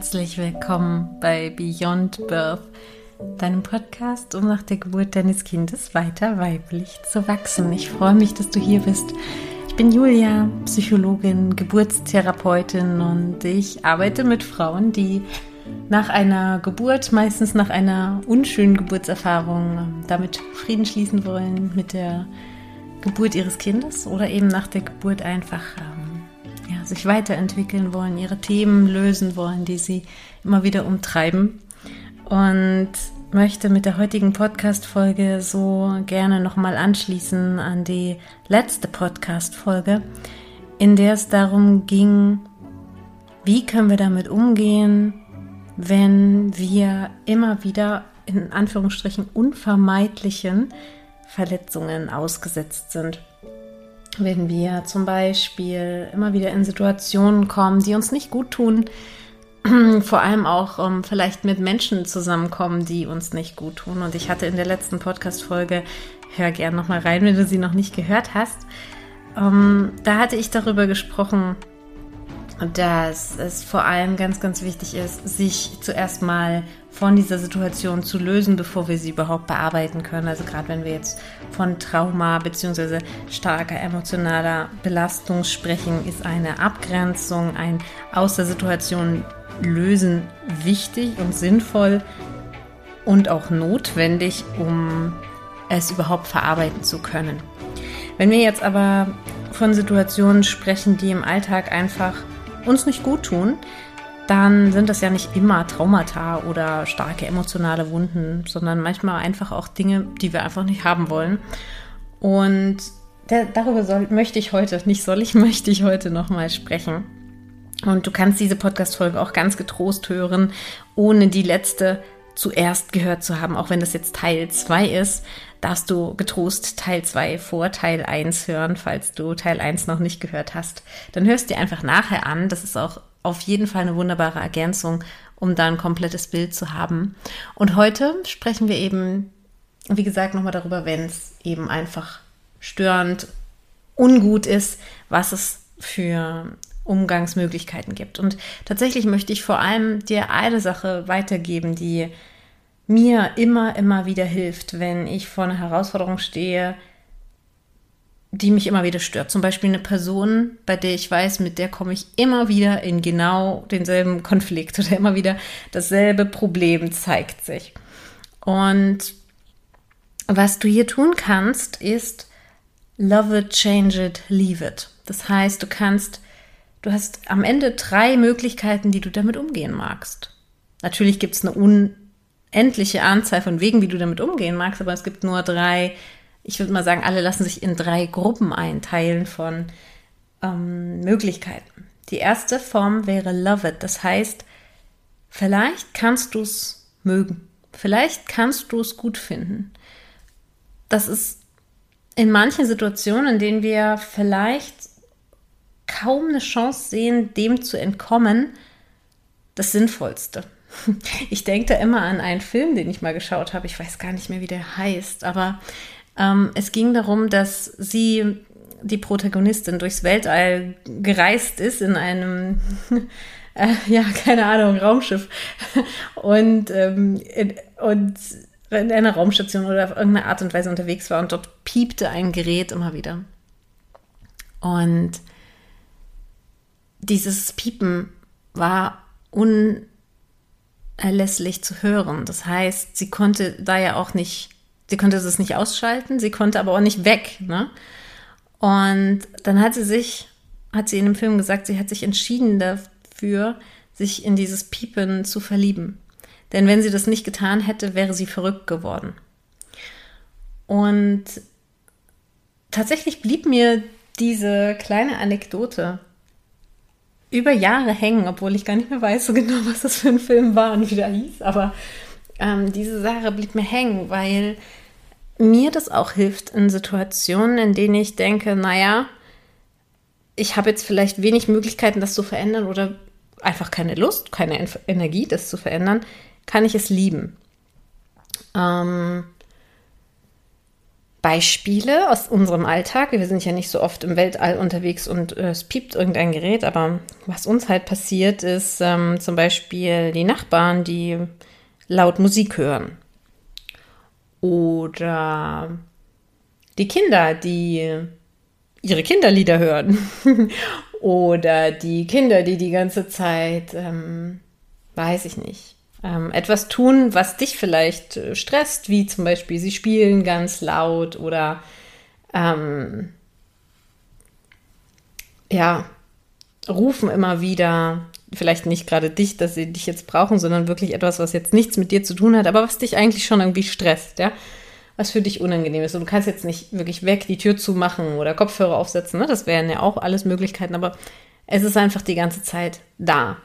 herzlich 0.00 0.38
willkommen 0.38 1.18
bei 1.20 1.50
Beyond 1.50 2.26
Birth, 2.26 2.62
deinem 3.36 3.62
Podcast, 3.62 4.34
um 4.34 4.48
nach 4.48 4.62
der 4.62 4.78
Geburt 4.78 5.14
deines 5.14 5.44
Kindes 5.44 5.94
weiter 5.94 6.38
weiblich 6.38 6.98
zu 7.02 7.28
wachsen. 7.28 7.70
Ich 7.74 7.90
freue 7.90 8.14
mich, 8.14 8.32
dass 8.32 8.48
du 8.48 8.58
hier 8.58 8.80
bist. 8.80 9.04
Ich 9.68 9.76
bin 9.76 9.92
Julia, 9.92 10.48
Psychologin, 10.64 11.54
Geburtstherapeutin 11.54 13.02
und 13.02 13.44
ich 13.44 13.84
arbeite 13.84 14.24
mit 14.24 14.42
Frauen, 14.42 14.92
die 14.92 15.20
nach 15.90 16.08
einer 16.08 16.60
Geburt, 16.60 17.12
meistens 17.12 17.52
nach 17.52 17.68
einer 17.68 18.22
unschönen 18.26 18.78
Geburtserfahrung, 18.78 20.02
damit 20.06 20.38
Frieden 20.54 20.86
schließen 20.86 21.26
wollen 21.26 21.72
mit 21.74 21.92
der 21.92 22.26
Geburt 23.02 23.34
ihres 23.34 23.58
Kindes 23.58 24.06
oder 24.06 24.30
eben 24.30 24.48
nach 24.48 24.66
der 24.66 24.80
Geburt 24.80 25.20
einfach 25.20 25.76
sich 26.90 27.06
weiterentwickeln 27.06 27.94
wollen, 27.94 28.18
ihre 28.18 28.36
Themen 28.36 28.86
lösen 28.86 29.36
wollen, 29.36 29.64
die 29.64 29.78
sie 29.78 30.02
immer 30.44 30.62
wieder 30.62 30.84
umtreiben. 30.84 31.60
Und 32.26 32.90
möchte 33.32 33.70
mit 33.70 33.86
der 33.86 33.96
heutigen 33.96 34.32
Podcast-Folge 34.32 35.40
so 35.40 36.02
gerne 36.06 36.40
nochmal 36.40 36.76
anschließen 36.76 37.58
an 37.58 37.84
die 37.84 38.16
letzte 38.48 38.88
Podcast-Folge, 38.88 40.02
in 40.78 40.96
der 40.96 41.14
es 41.14 41.28
darum 41.28 41.86
ging, 41.86 42.40
wie 43.44 43.64
können 43.64 43.88
wir 43.88 43.96
damit 43.96 44.28
umgehen, 44.28 45.14
wenn 45.76 46.56
wir 46.58 47.10
immer 47.24 47.64
wieder 47.64 48.04
in 48.26 48.52
Anführungsstrichen 48.52 49.28
unvermeidlichen 49.32 50.68
Verletzungen 51.26 52.10
ausgesetzt 52.10 52.92
sind 52.92 53.20
wenn 54.18 54.48
wir 54.48 54.84
zum 54.84 55.04
Beispiel 55.04 56.08
immer 56.12 56.32
wieder 56.32 56.50
in 56.50 56.64
Situationen 56.64 57.48
kommen, 57.48 57.80
die 57.80 57.94
uns 57.94 58.12
nicht 58.12 58.30
gut 58.30 58.50
tun, 58.50 58.86
vor 60.00 60.20
allem 60.20 60.46
auch 60.46 60.78
um, 60.78 60.96
ähm, 60.96 61.04
vielleicht 61.04 61.44
mit 61.44 61.58
Menschen 61.58 62.04
zusammenkommen, 62.04 62.84
die 62.84 63.06
uns 63.06 63.32
nicht 63.32 63.56
gut 63.56 63.76
tun. 63.76 64.02
Und 64.02 64.14
ich 64.14 64.30
hatte 64.30 64.46
in 64.46 64.56
der 64.56 64.66
letzten 64.66 64.98
Podcast-Folge, 64.98 65.82
hör 66.36 66.50
gern 66.50 66.74
nochmal 66.74 67.00
rein, 67.00 67.22
wenn 67.22 67.36
du 67.36 67.44
sie 67.44 67.58
noch 67.58 67.74
nicht 67.74 67.94
gehört 67.94 68.34
hast, 68.34 68.58
um, 69.36 69.42
ähm, 69.42 69.92
da 70.02 70.18
hatte 70.18 70.36
ich 70.36 70.50
darüber 70.50 70.86
gesprochen, 70.86 71.56
dass 72.74 73.38
es 73.38 73.64
vor 73.64 73.84
allem 73.84 74.16
ganz, 74.16 74.40
ganz 74.40 74.62
wichtig 74.62 74.94
ist, 74.94 75.26
sich 75.28 75.78
zuerst 75.80 76.20
mal 76.20 76.64
von 76.90 77.16
dieser 77.16 77.38
Situation 77.38 78.02
zu 78.02 78.18
lösen, 78.18 78.56
bevor 78.56 78.88
wir 78.88 78.98
sie 78.98 79.10
überhaupt 79.10 79.46
bearbeiten 79.46 80.02
können. 80.02 80.28
Also 80.28 80.44
gerade 80.44 80.68
wenn 80.68 80.84
wir 80.84 80.92
jetzt 80.92 81.20
von 81.50 81.78
Trauma 81.78 82.38
bzw. 82.38 82.98
starker 83.30 83.80
emotionaler 83.80 84.68
Belastung 84.82 85.44
sprechen, 85.44 86.06
ist 86.06 86.26
eine 86.26 86.58
Abgrenzung, 86.58 87.56
ein 87.56 87.78
aus 88.12 88.36
der 88.36 88.46
Situation 88.46 89.24
lösen 89.62 90.22
wichtig 90.64 91.18
und 91.18 91.34
sinnvoll 91.34 92.02
und 93.04 93.28
auch 93.28 93.50
notwendig, 93.50 94.44
um 94.58 95.12
es 95.68 95.90
überhaupt 95.90 96.26
verarbeiten 96.26 96.82
zu 96.82 96.98
können. 96.98 97.40
Wenn 98.18 98.30
wir 98.30 98.38
jetzt 98.38 98.62
aber 98.62 99.06
von 99.52 99.74
Situationen 99.74 100.44
sprechen, 100.44 100.96
die 100.96 101.10
im 101.10 101.24
Alltag 101.24 101.72
einfach 101.72 102.14
uns 102.66 102.86
nicht 102.86 103.02
gut 103.02 103.22
tun, 103.22 103.56
dann 104.30 104.70
sind 104.70 104.88
das 104.88 105.00
ja 105.00 105.10
nicht 105.10 105.34
immer 105.34 105.66
Traumata 105.66 106.44
oder 106.48 106.86
starke 106.86 107.26
emotionale 107.26 107.90
Wunden, 107.90 108.44
sondern 108.46 108.80
manchmal 108.80 109.24
einfach 109.24 109.50
auch 109.50 109.66
Dinge, 109.66 110.06
die 110.22 110.32
wir 110.32 110.44
einfach 110.44 110.62
nicht 110.62 110.84
haben 110.84 111.10
wollen. 111.10 111.40
Und 112.20 112.76
der, 113.28 113.46
darüber 113.46 113.82
soll, 113.82 114.06
möchte 114.08 114.38
ich 114.38 114.52
heute, 114.52 114.80
nicht 114.84 115.02
soll 115.02 115.20
ich, 115.20 115.34
möchte 115.34 115.72
ich 115.72 115.82
heute 115.82 116.10
nochmal 116.12 116.48
sprechen. 116.48 117.04
Und 117.84 118.06
du 118.06 118.12
kannst 118.12 118.38
diese 118.38 118.54
Podcast-Folge 118.54 119.20
auch 119.20 119.32
ganz 119.32 119.56
getrost 119.56 120.08
hören, 120.08 120.52
ohne 120.94 121.26
die 121.26 121.42
letzte 121.42 122.00
zuerst 122.36 122.92
gehört 122.92 123.24
zu 123.24 123.40
haben. 123.40 123.56
Auch 123.56 123.68
wenn 123.68 123.80
das 123.80 123.94
jetzt 123.94 124.14
Teil 124.14 124.48
2 124.48 124.90
ist, 124.90 125.24
darfst 125.60 125.90
du 125.90 126.14
getrost 126.14 126.78
Teil 126.78 127.02
2 127.02 127.38
vor 127.38 127.72
Teil 127.72 128.04
1 128.04 128.46
hören, 128.46 128.76
falls 128.76 129.10
du 129.10 129.34
Teil 129.34 129.60
1 129.60 129.88
noch 129.88 129.98
nicht 129.98 130.20
gehört 130.20 130.54
hast. 130.54 130.84
Dann 131.10 131.26
hörst 131.26 131.50
du 131.50 131.54
dir 131.54 131.60
einfach 131.60 131.82
nachher 131.82 132.26
an. 132.26 132.48
Das 132.48 132.62
ist 132.62 132.76
auch 132.76 133.00
auf 133.22 133.40
jeden 133.42 133.66
Fall 133.66 133.82
eine 133.82 133.96
wunderbare 133.96 134.40
Ergänzung, 134.40 135.04
um 135.36 135.54
da 135.54 135.66
ein 135.66 135.76
komplettes 135.76 136.26
Bild 136.26 136.54
zu 136.54 136.72
haben. 136.72 137.14
Und 137.54 137.76
heute 137.76 138.14
sprechen 138.26 138.68
wir 138.68 138.76
eben, 138.76 139.32
wie 139.88 140.04
gesagt, 140.04 140.34
nochmal 140.34 140.52
darüber, 140.52 140.84
wenn 140.84 141.00
es 141.00 141.32
eben 141.42 141.68
einfach 141.68 142.20
störend, 142.60 143.26
ungut 143.96 144.46
ist, 144.46 144.80
was 145.08 145.32
es 145.32 145.60
für 145.78 146.56
Umgangsmöglichkeiten 146.84 147.94
gibt. 147.94 148.18
Und 148.18 148.36
tatsächlich 148.64 149.04
möchte 149.04 149.32
ich 149.32 149.42
vor 149.42 149.58
allem 149.58 150.04
dir 150.04 150.30
eine 150.30 150.60
Sache 150.60 151.06
weitergeben, 151.08 151.74
die 151.74 152.08
mir 152.86 153.30
immer, 153.36 153.76
immer 153.76 154.06
wieder 154.06 154.24
hilft, 154.24 154.78
wenn 154.78 155.06
ich 155.06 155.28
vor 155.28 155.44
einer 155.44 155.58
Herausforderung 155.58 156.18
stehe, 156.18 156.74
die 158.32 158.50
mich 158.50 158.66
immer 158.66 158.84
wieder 158.84 159.00
stört. 159.00 159.30
Zum 159.30 159.40
Beispiel 159.40 159.70
eine 159.70 159.80
Person, 159.80 160.58
bei 160.64 160.76
der 160.76 160.94
ich 160.94 161.10
weiß, 161.10 161.40
mit 161.40 161.58
der 161.58 161.68
komme 161.68 161.92
ich 161.92 162.06
immer 162.16 162.48
wieder 162.48 162.82
in 162.82 163.02
genau 163.02 163.66
denselben 163.70 164.22
Konflikt 164.22 164.78
oder 164.78 164.96
immer 164.96 165.14
wieder 165.14 165.36
dasselbe 165.72 166.24
Problem 166.24 166.92
zeigt 166.92 167.44
sich. 167.44 167.74
Und 168.44 169.14
was 170.26 170.60
du 170.60 170.68
hier 170.68 170.86
tun 170.86 171.14
kannst, 171.16 171.82
ist 171.82 172.28
love 172.96 173.36
it, 173.36 173.50
change 173.50 174.04
it, 174.04 174.22
leave 174.28 174.64
it. 174.64 174.90
Das 175.06 175.28
heißt, 175.28 175.60
du 175.60 175.66
kannst, 175.66 176.20
du 176.82 176.92
hast 176.92 177.20
am 177.26 177.42
Ende 177.42 177.72
drei 177.72 178.16
Möglichkeiten, 178.16 178.92
die 178.92 179.00
du 179.00 179.10
damit 179.10 179.36
umgehen 179.36 179.72
magst. 179.72 180.36
Natürlich 180.82 181.18
gibt 181.18 181.34
es 181.34 181.44
eine 181.44 181.52
unendliche 181.52 183.02
Anzahl 183.02 183.42
von 183.42 183.58
Wegen, 183.60 183.82
wie 183.82 183.88
du 183.88 183.98
damit 183.98 184.20
umgehen 184.20 184.54
magst, 184.54 184.80
aber 184.80 184.92
es 184.92 185.02
gibt 185.02 185.24
nur 185.24 185.42
drei 185.42 185.96
ich 186.50 186.58
würde 186.58 186.72
mal 186.72 186.82
sagen, 186.82 187.04
alle 187.04 187.20
lassen 187.20 187.44
sich 187.44 187.62
in 187.62 187.76
drei 187.76 188.06
Gruppen 188.06 188.52
einteilen 188.52 189.24
von 189.24 189.66
ähm, 190.42 191.00
Möglichkeiten. 191.00 191.86
Die 192.08 192.18
erste 192.18 192.58
Form 192.58 193.06
wäre 193.06 193.32
Love 193.32 193.68
It. 193.68 193.76
Das 193.84 194.02
heißt, 194.02 194.44
vielleicht 195.28 195.94
kannst 195.94 196.34
du 196.34 196.40
es 196.40 196.88
mögen. 197.04 197.48
Vielleicht 197.72 198.28
kannst 198.28 198.72
du 198.72 198.80
es 198.80 198.96
gut 198.96 199.16
finden. 199.16 199.72
Das 200.88 201.06
ist 201.06 201.42
in 202.16 202.32
manchen 202.32 202.66
Situationen, 202.66 203.34
in 203.34 203.38
denen 203.38 203.62
wir 203.62 203.96
vielleicht 203.96 204.74
kaum 205.86 206.30
eine 206.30 206.40
Chance 206.40 206.90
sehen, 206.90 207.32
dem 207.34 207.62
zu 207.62 207.78
entkommen, 207.78 208.50
das 209.54 209.72
Sinnvollste. 209.72 210.44
Ich 211.30 211.44
denke 211.44 211.66
da 211.66 211.80
immer 211.80 212.02
an 212.02 212.20
einen 212.20 212.40
Film, 212.40 212.74
den 212.74 212.90
ich 212.90 213.02
mal 213.02 213.14
geschaut 213.14 213.54
habe. 213.54 213.66
Ich 213.66 213.78
weiß 213.78 213.98
gar 213.98 214.12
nicht 214.12 214.30
mehr, 214.30 214.40
wie 214.40 214.46
der 214.46 214.76
heißt, 214.76 215.22
aber 215.24 215.60
ähm, 216.20 216.50
es 216.54 216.70
ging 216.70 216.92
darum, 216.92 217.30
dass 217.30 217.64
sie, 217.64 218.44
die 218.82 218.98
Protagonistin, 218.98 219.78
durchs 219.78 220.04
Weltall 220.04 220.74
gereist 220.84 221.60
ist 221.60 221.80
in 221.80 221.96
einem, 221.96 222.60
äh, 223.54 223.72
ja, 223.86 224.04
keine 224.24 224.44
Ahnung, 224.44 224.76
Raumschiff 224.76 225.30
und, 226.16 226.70
ähm, 226.70 227.16
in, 227.34 227.54
und 227.80 228.18
in 228.68 228.92
einer 228.92 229.14
Raumstation 229.14 229.64
oder 229.64 229.84
auf 229.84 229.96
irgendeine 229.96 230.26
Art 230.26 230.42
und 230.42 230.52
Weise 230.52 230.68
unterwegs 230.68 231.08
war 231.10 231.20
und 231.20 231.32
dort 231.32 231.64
piepte 231.64 232.10
ein 232.10 232.32
Gerät 232.32 232.70
immer 232.70 232.92
wieder. 232.92 233.24
Und 234.60 235.12
dieses 236.98 237.54
Piepen 237.54 238.10
war 238.52 239.06
unerlässlich 240.98 241.64
zu 241.64 241.82
hören. 241.82 242.26
Das 242.26 242.44
heißt, 242.44 242.94
sie 242.98 243.08
konnte 243.08 243.52
da 243.58 243.78
ja 243.78 243.96
auch 243.96 244.12
nicht 244.12 244.50
Sie 244.90 244.96
konnte 244.96 245.16
es 245.16 245.38
nicht 245.38 245.54
ausschalten, 245.54 246.18
sie 246.18 246.32
konnte 246.32 246.58
aber 246.58 246.72
auch 246.72 246.80
nicht 246.80 247.04
weg. 247.04 247.38
Ne? 247.38 247.70
Und 248.58 249.20
dann 249.44 249.60
hat 249.60 249.74
sie 249.74 249.84
sich, 249.84 250.28
hat 250.72 250.88
sie 250.88 250.98
in 250.98 251.04
dem 251.04 251.14
Film 251.14 251.38
gesagt, 251.38 251.66
sie 251.66 251.78
hat 251.78 251.88
sich 251.88 252.02
entschieden 252.02 252.58
dafür, 252.58 253.58
sich 253.94 254.24
in 254.24 254.34
dieses 254.34 254.64
Piepen 254.64 255.24
zu 255.24 255.38
verlieben. 255.38 255.98
Denn 256.52 256.66
wenn 256.66 256.82
sie 256.82 256.90
das 256.90 257.06
nicht 257.06 257.24
getan 257.24 257.60
hätte, 257.60 257.94
wäre 257.94 258.14
sie 258.14 258.26
verrückt 258.26 258.66
geworden. 258.66 259.12
Und 260.66 261.24
tatsächlich 262.72 263.22
blieb 263.22 263.46
mir 263.46 263.82
diese 264.18 264.76
kleine 264.80 265.18
Anekdote 265.18 266.00
über 267.30 267.52
Jahre 267.52 267.92
hängen, 267.92 268.26
obwohl 268.26 268.56
ich 268.56 268.64
gar 268.64 268.74
nicht 268.74 268.90
mehr 268.90 269.00
weiß 269.00 269.26
so 269.26 269.34
genau, 269.34 269.58
was 269.64 269.82
das 269.82 269.96
für 269.96 270.08
ein 270.08 270.18
Film 270.18 270.56
war 270.56 270.72
und 270.72 270.90
wie 270.90 270.96
der 270.96 271.08
hieß. 271.08 271.42
Aber 271.42 271.74
ähm, 272.40 272.72
diese 272.72 273.00
Sache 273.00 273.30
blieb 273.30 273.54
mir 273.54 273.62
hängen, 273.62 274.10
weil 274.10 274.56
mir 275.40 275.70
das 275.70 275.88
auch 275.88 276.12
hilft 276.12 276.50
in 276.50 276.70
Situationen, 276.70 277.58
in 277.58 277.74
denen 277.74 277.94
ich 277.94 278.16
denke, 278.16 278.54
naja, 278.56 279.06
ich 280.36 280.56
habe 280.56 280.70
jetzt 280.70 280.84
vielleicht 280.84 281.22
wenig 281.22 281.48
Möglichkeiten, 281.48 282.00
das 282.00 282.14
zu 282.14 282.22
verändern 282.22 282.66
oder 282.66 282.94
einfach 283.42 283.70
keine 283.70 283.94
Lust, 283.94 284.32
keine 284.32 284.66
Energie, 284.86 285.26
das 285.26 285.48
zu 285.48 285.56
verändern, 285.56 286.00
kann 286.46 286.64
ich 286.64 286.74
es 286.74 286.90
lieben. 286.90 287.36
Ähm, 288.54 289.24
Beispiele 291.22 292.10
aus 292.10 292.28
unserem 292.28 292.64
Alltag. 292.64 293.12
Wir 293.12 293.26
sind 293.26 293.44
ja 293.44 293.52
nicht 293.52 293.68
so 293.68 293.82
oft 293.82 294.04
im 294.04 294.16
Weltall 294.16 294.56
unterwegs 294.56 295.06
und 295.06 295.36
äh, 295.36 295.50
es 295.50 295.64
piept 295.64 295.94
irgendein 295.94 296.32
Gerät, 296.32 296.64
aber 296.64 297.00
was 297.26 297.46
uns 297.46 297.68
halt 297.68 297.84
passiert, 297.84 298.42
ist 298.42 298.80
ähm, 298.80 299.20
zum 299.20 299.36
Beispiel 299.36 300.12
die 300.12 300.24
Nachbarn, 300.24 300.84
die 300.84 301.18
laut 301.88 302.18
Musik 302.18 302.56
hören. 302.56 302.96
Oder 304.40 305.78
die 306.78 306.88
Kinder, 306.88 307.34
die 307.34 308.06
ihre 308.82 309.02
Kinderlieder 309.02 309.58
hören. 309.58 309.98
Oder 311.00 311.70
die 311.70 312.06
Kinder, 312.06 312.42
die 312.42 312.56
die 312.56 312.70
ganze 312.70 313.08
Zeit, 313.08 313.74
ähm, 313.74 314.40
weiß 314.94 315.24
ich 315.24 315.36
nicht, 315.36 315.76
ähm, 316.02 316.30
etwas 316.32 316.68
tun, 316.68 317.14
was 317.14 317.36
dich 317.36 317.56
vielleicht 317.56 318.16
äh, 318.16 318.34
stresst, 318.34 318.88
wie 318.88 319.06
zum 319.06 319.24
Beispiel 319.24 319.58
sie 319.58 319.70
spielen 319.70 320.24
ganz 320.24 320.60
laut 320.60 321.18
oder 321.18 321.62
ähm, 322.34 323.12
ja, 325.50 325.88
rufen 326.68 327.10
immer 327.10 327.40
wieder, 327.40 328.06
vielleicht 328.32 328.66
nicht 328.66 328.86
gerade 328.86 329.10
dich, 329.10 329.36
dass 329.36 329.54
sie 329.54 329.72
dich 329.72 329.86
jetzt 329.86 330.06
brauchen, 330.06 330.38
sondern 330.38 330.68
wirklich 330.68 330.94
etwas, 330.94 331.18
was 331.18 331.32
jetzt 331.32 331.52
nichts 331.52 331.76
mit 331.76 331.90
dir 331.90 332.02
zu 332.02 332.14
tun 332.14 332.36
hat, 332.36 332.46
aber 332.46 332.62
was 332.62 332.78
dich 332.78 332.96
eigentlich 332.96 333.26
schon 333.26 333.40
irgendwie 333.40 333.62
stresst, 333.62 334.18
ja, 334.18 334.32
was 334.96 335.10
für 335.10 335.22
dich 335.22 335.40
unangenehm 335.40 335.82
ist. 335.82 335.94
Und 335.94 336.02
du 336.02 336.06
kannst 336.06 336.28
jetzt 336.28 336.44
nicht 336.44 336.72
wirklich 336.72 337.04
weg 337.04 337.26
die 337.26 337.38
Tür 337.38 337.56
zumachen 337.56 338.18
oder 338.18 338.34
Kopfhörer 338.34 338.76
aufsetzen, 338.76 339.20
ne? 339.20 339.26
das 339.26 339.46
wären 339.46 339.68
ja 339.68 339.80
auch 339.80 339.96
alles 339.96 340.24
Möglichkeiten, 340.24 340.74
aber 340.74 340.96
es 341.46 341.62
ist 341.62 341.76
einfach 341.76 342.02
die 342.02 342.14
ganze 342.14 342.42
Zeit 342.42 342.80
da. 342.98 343.36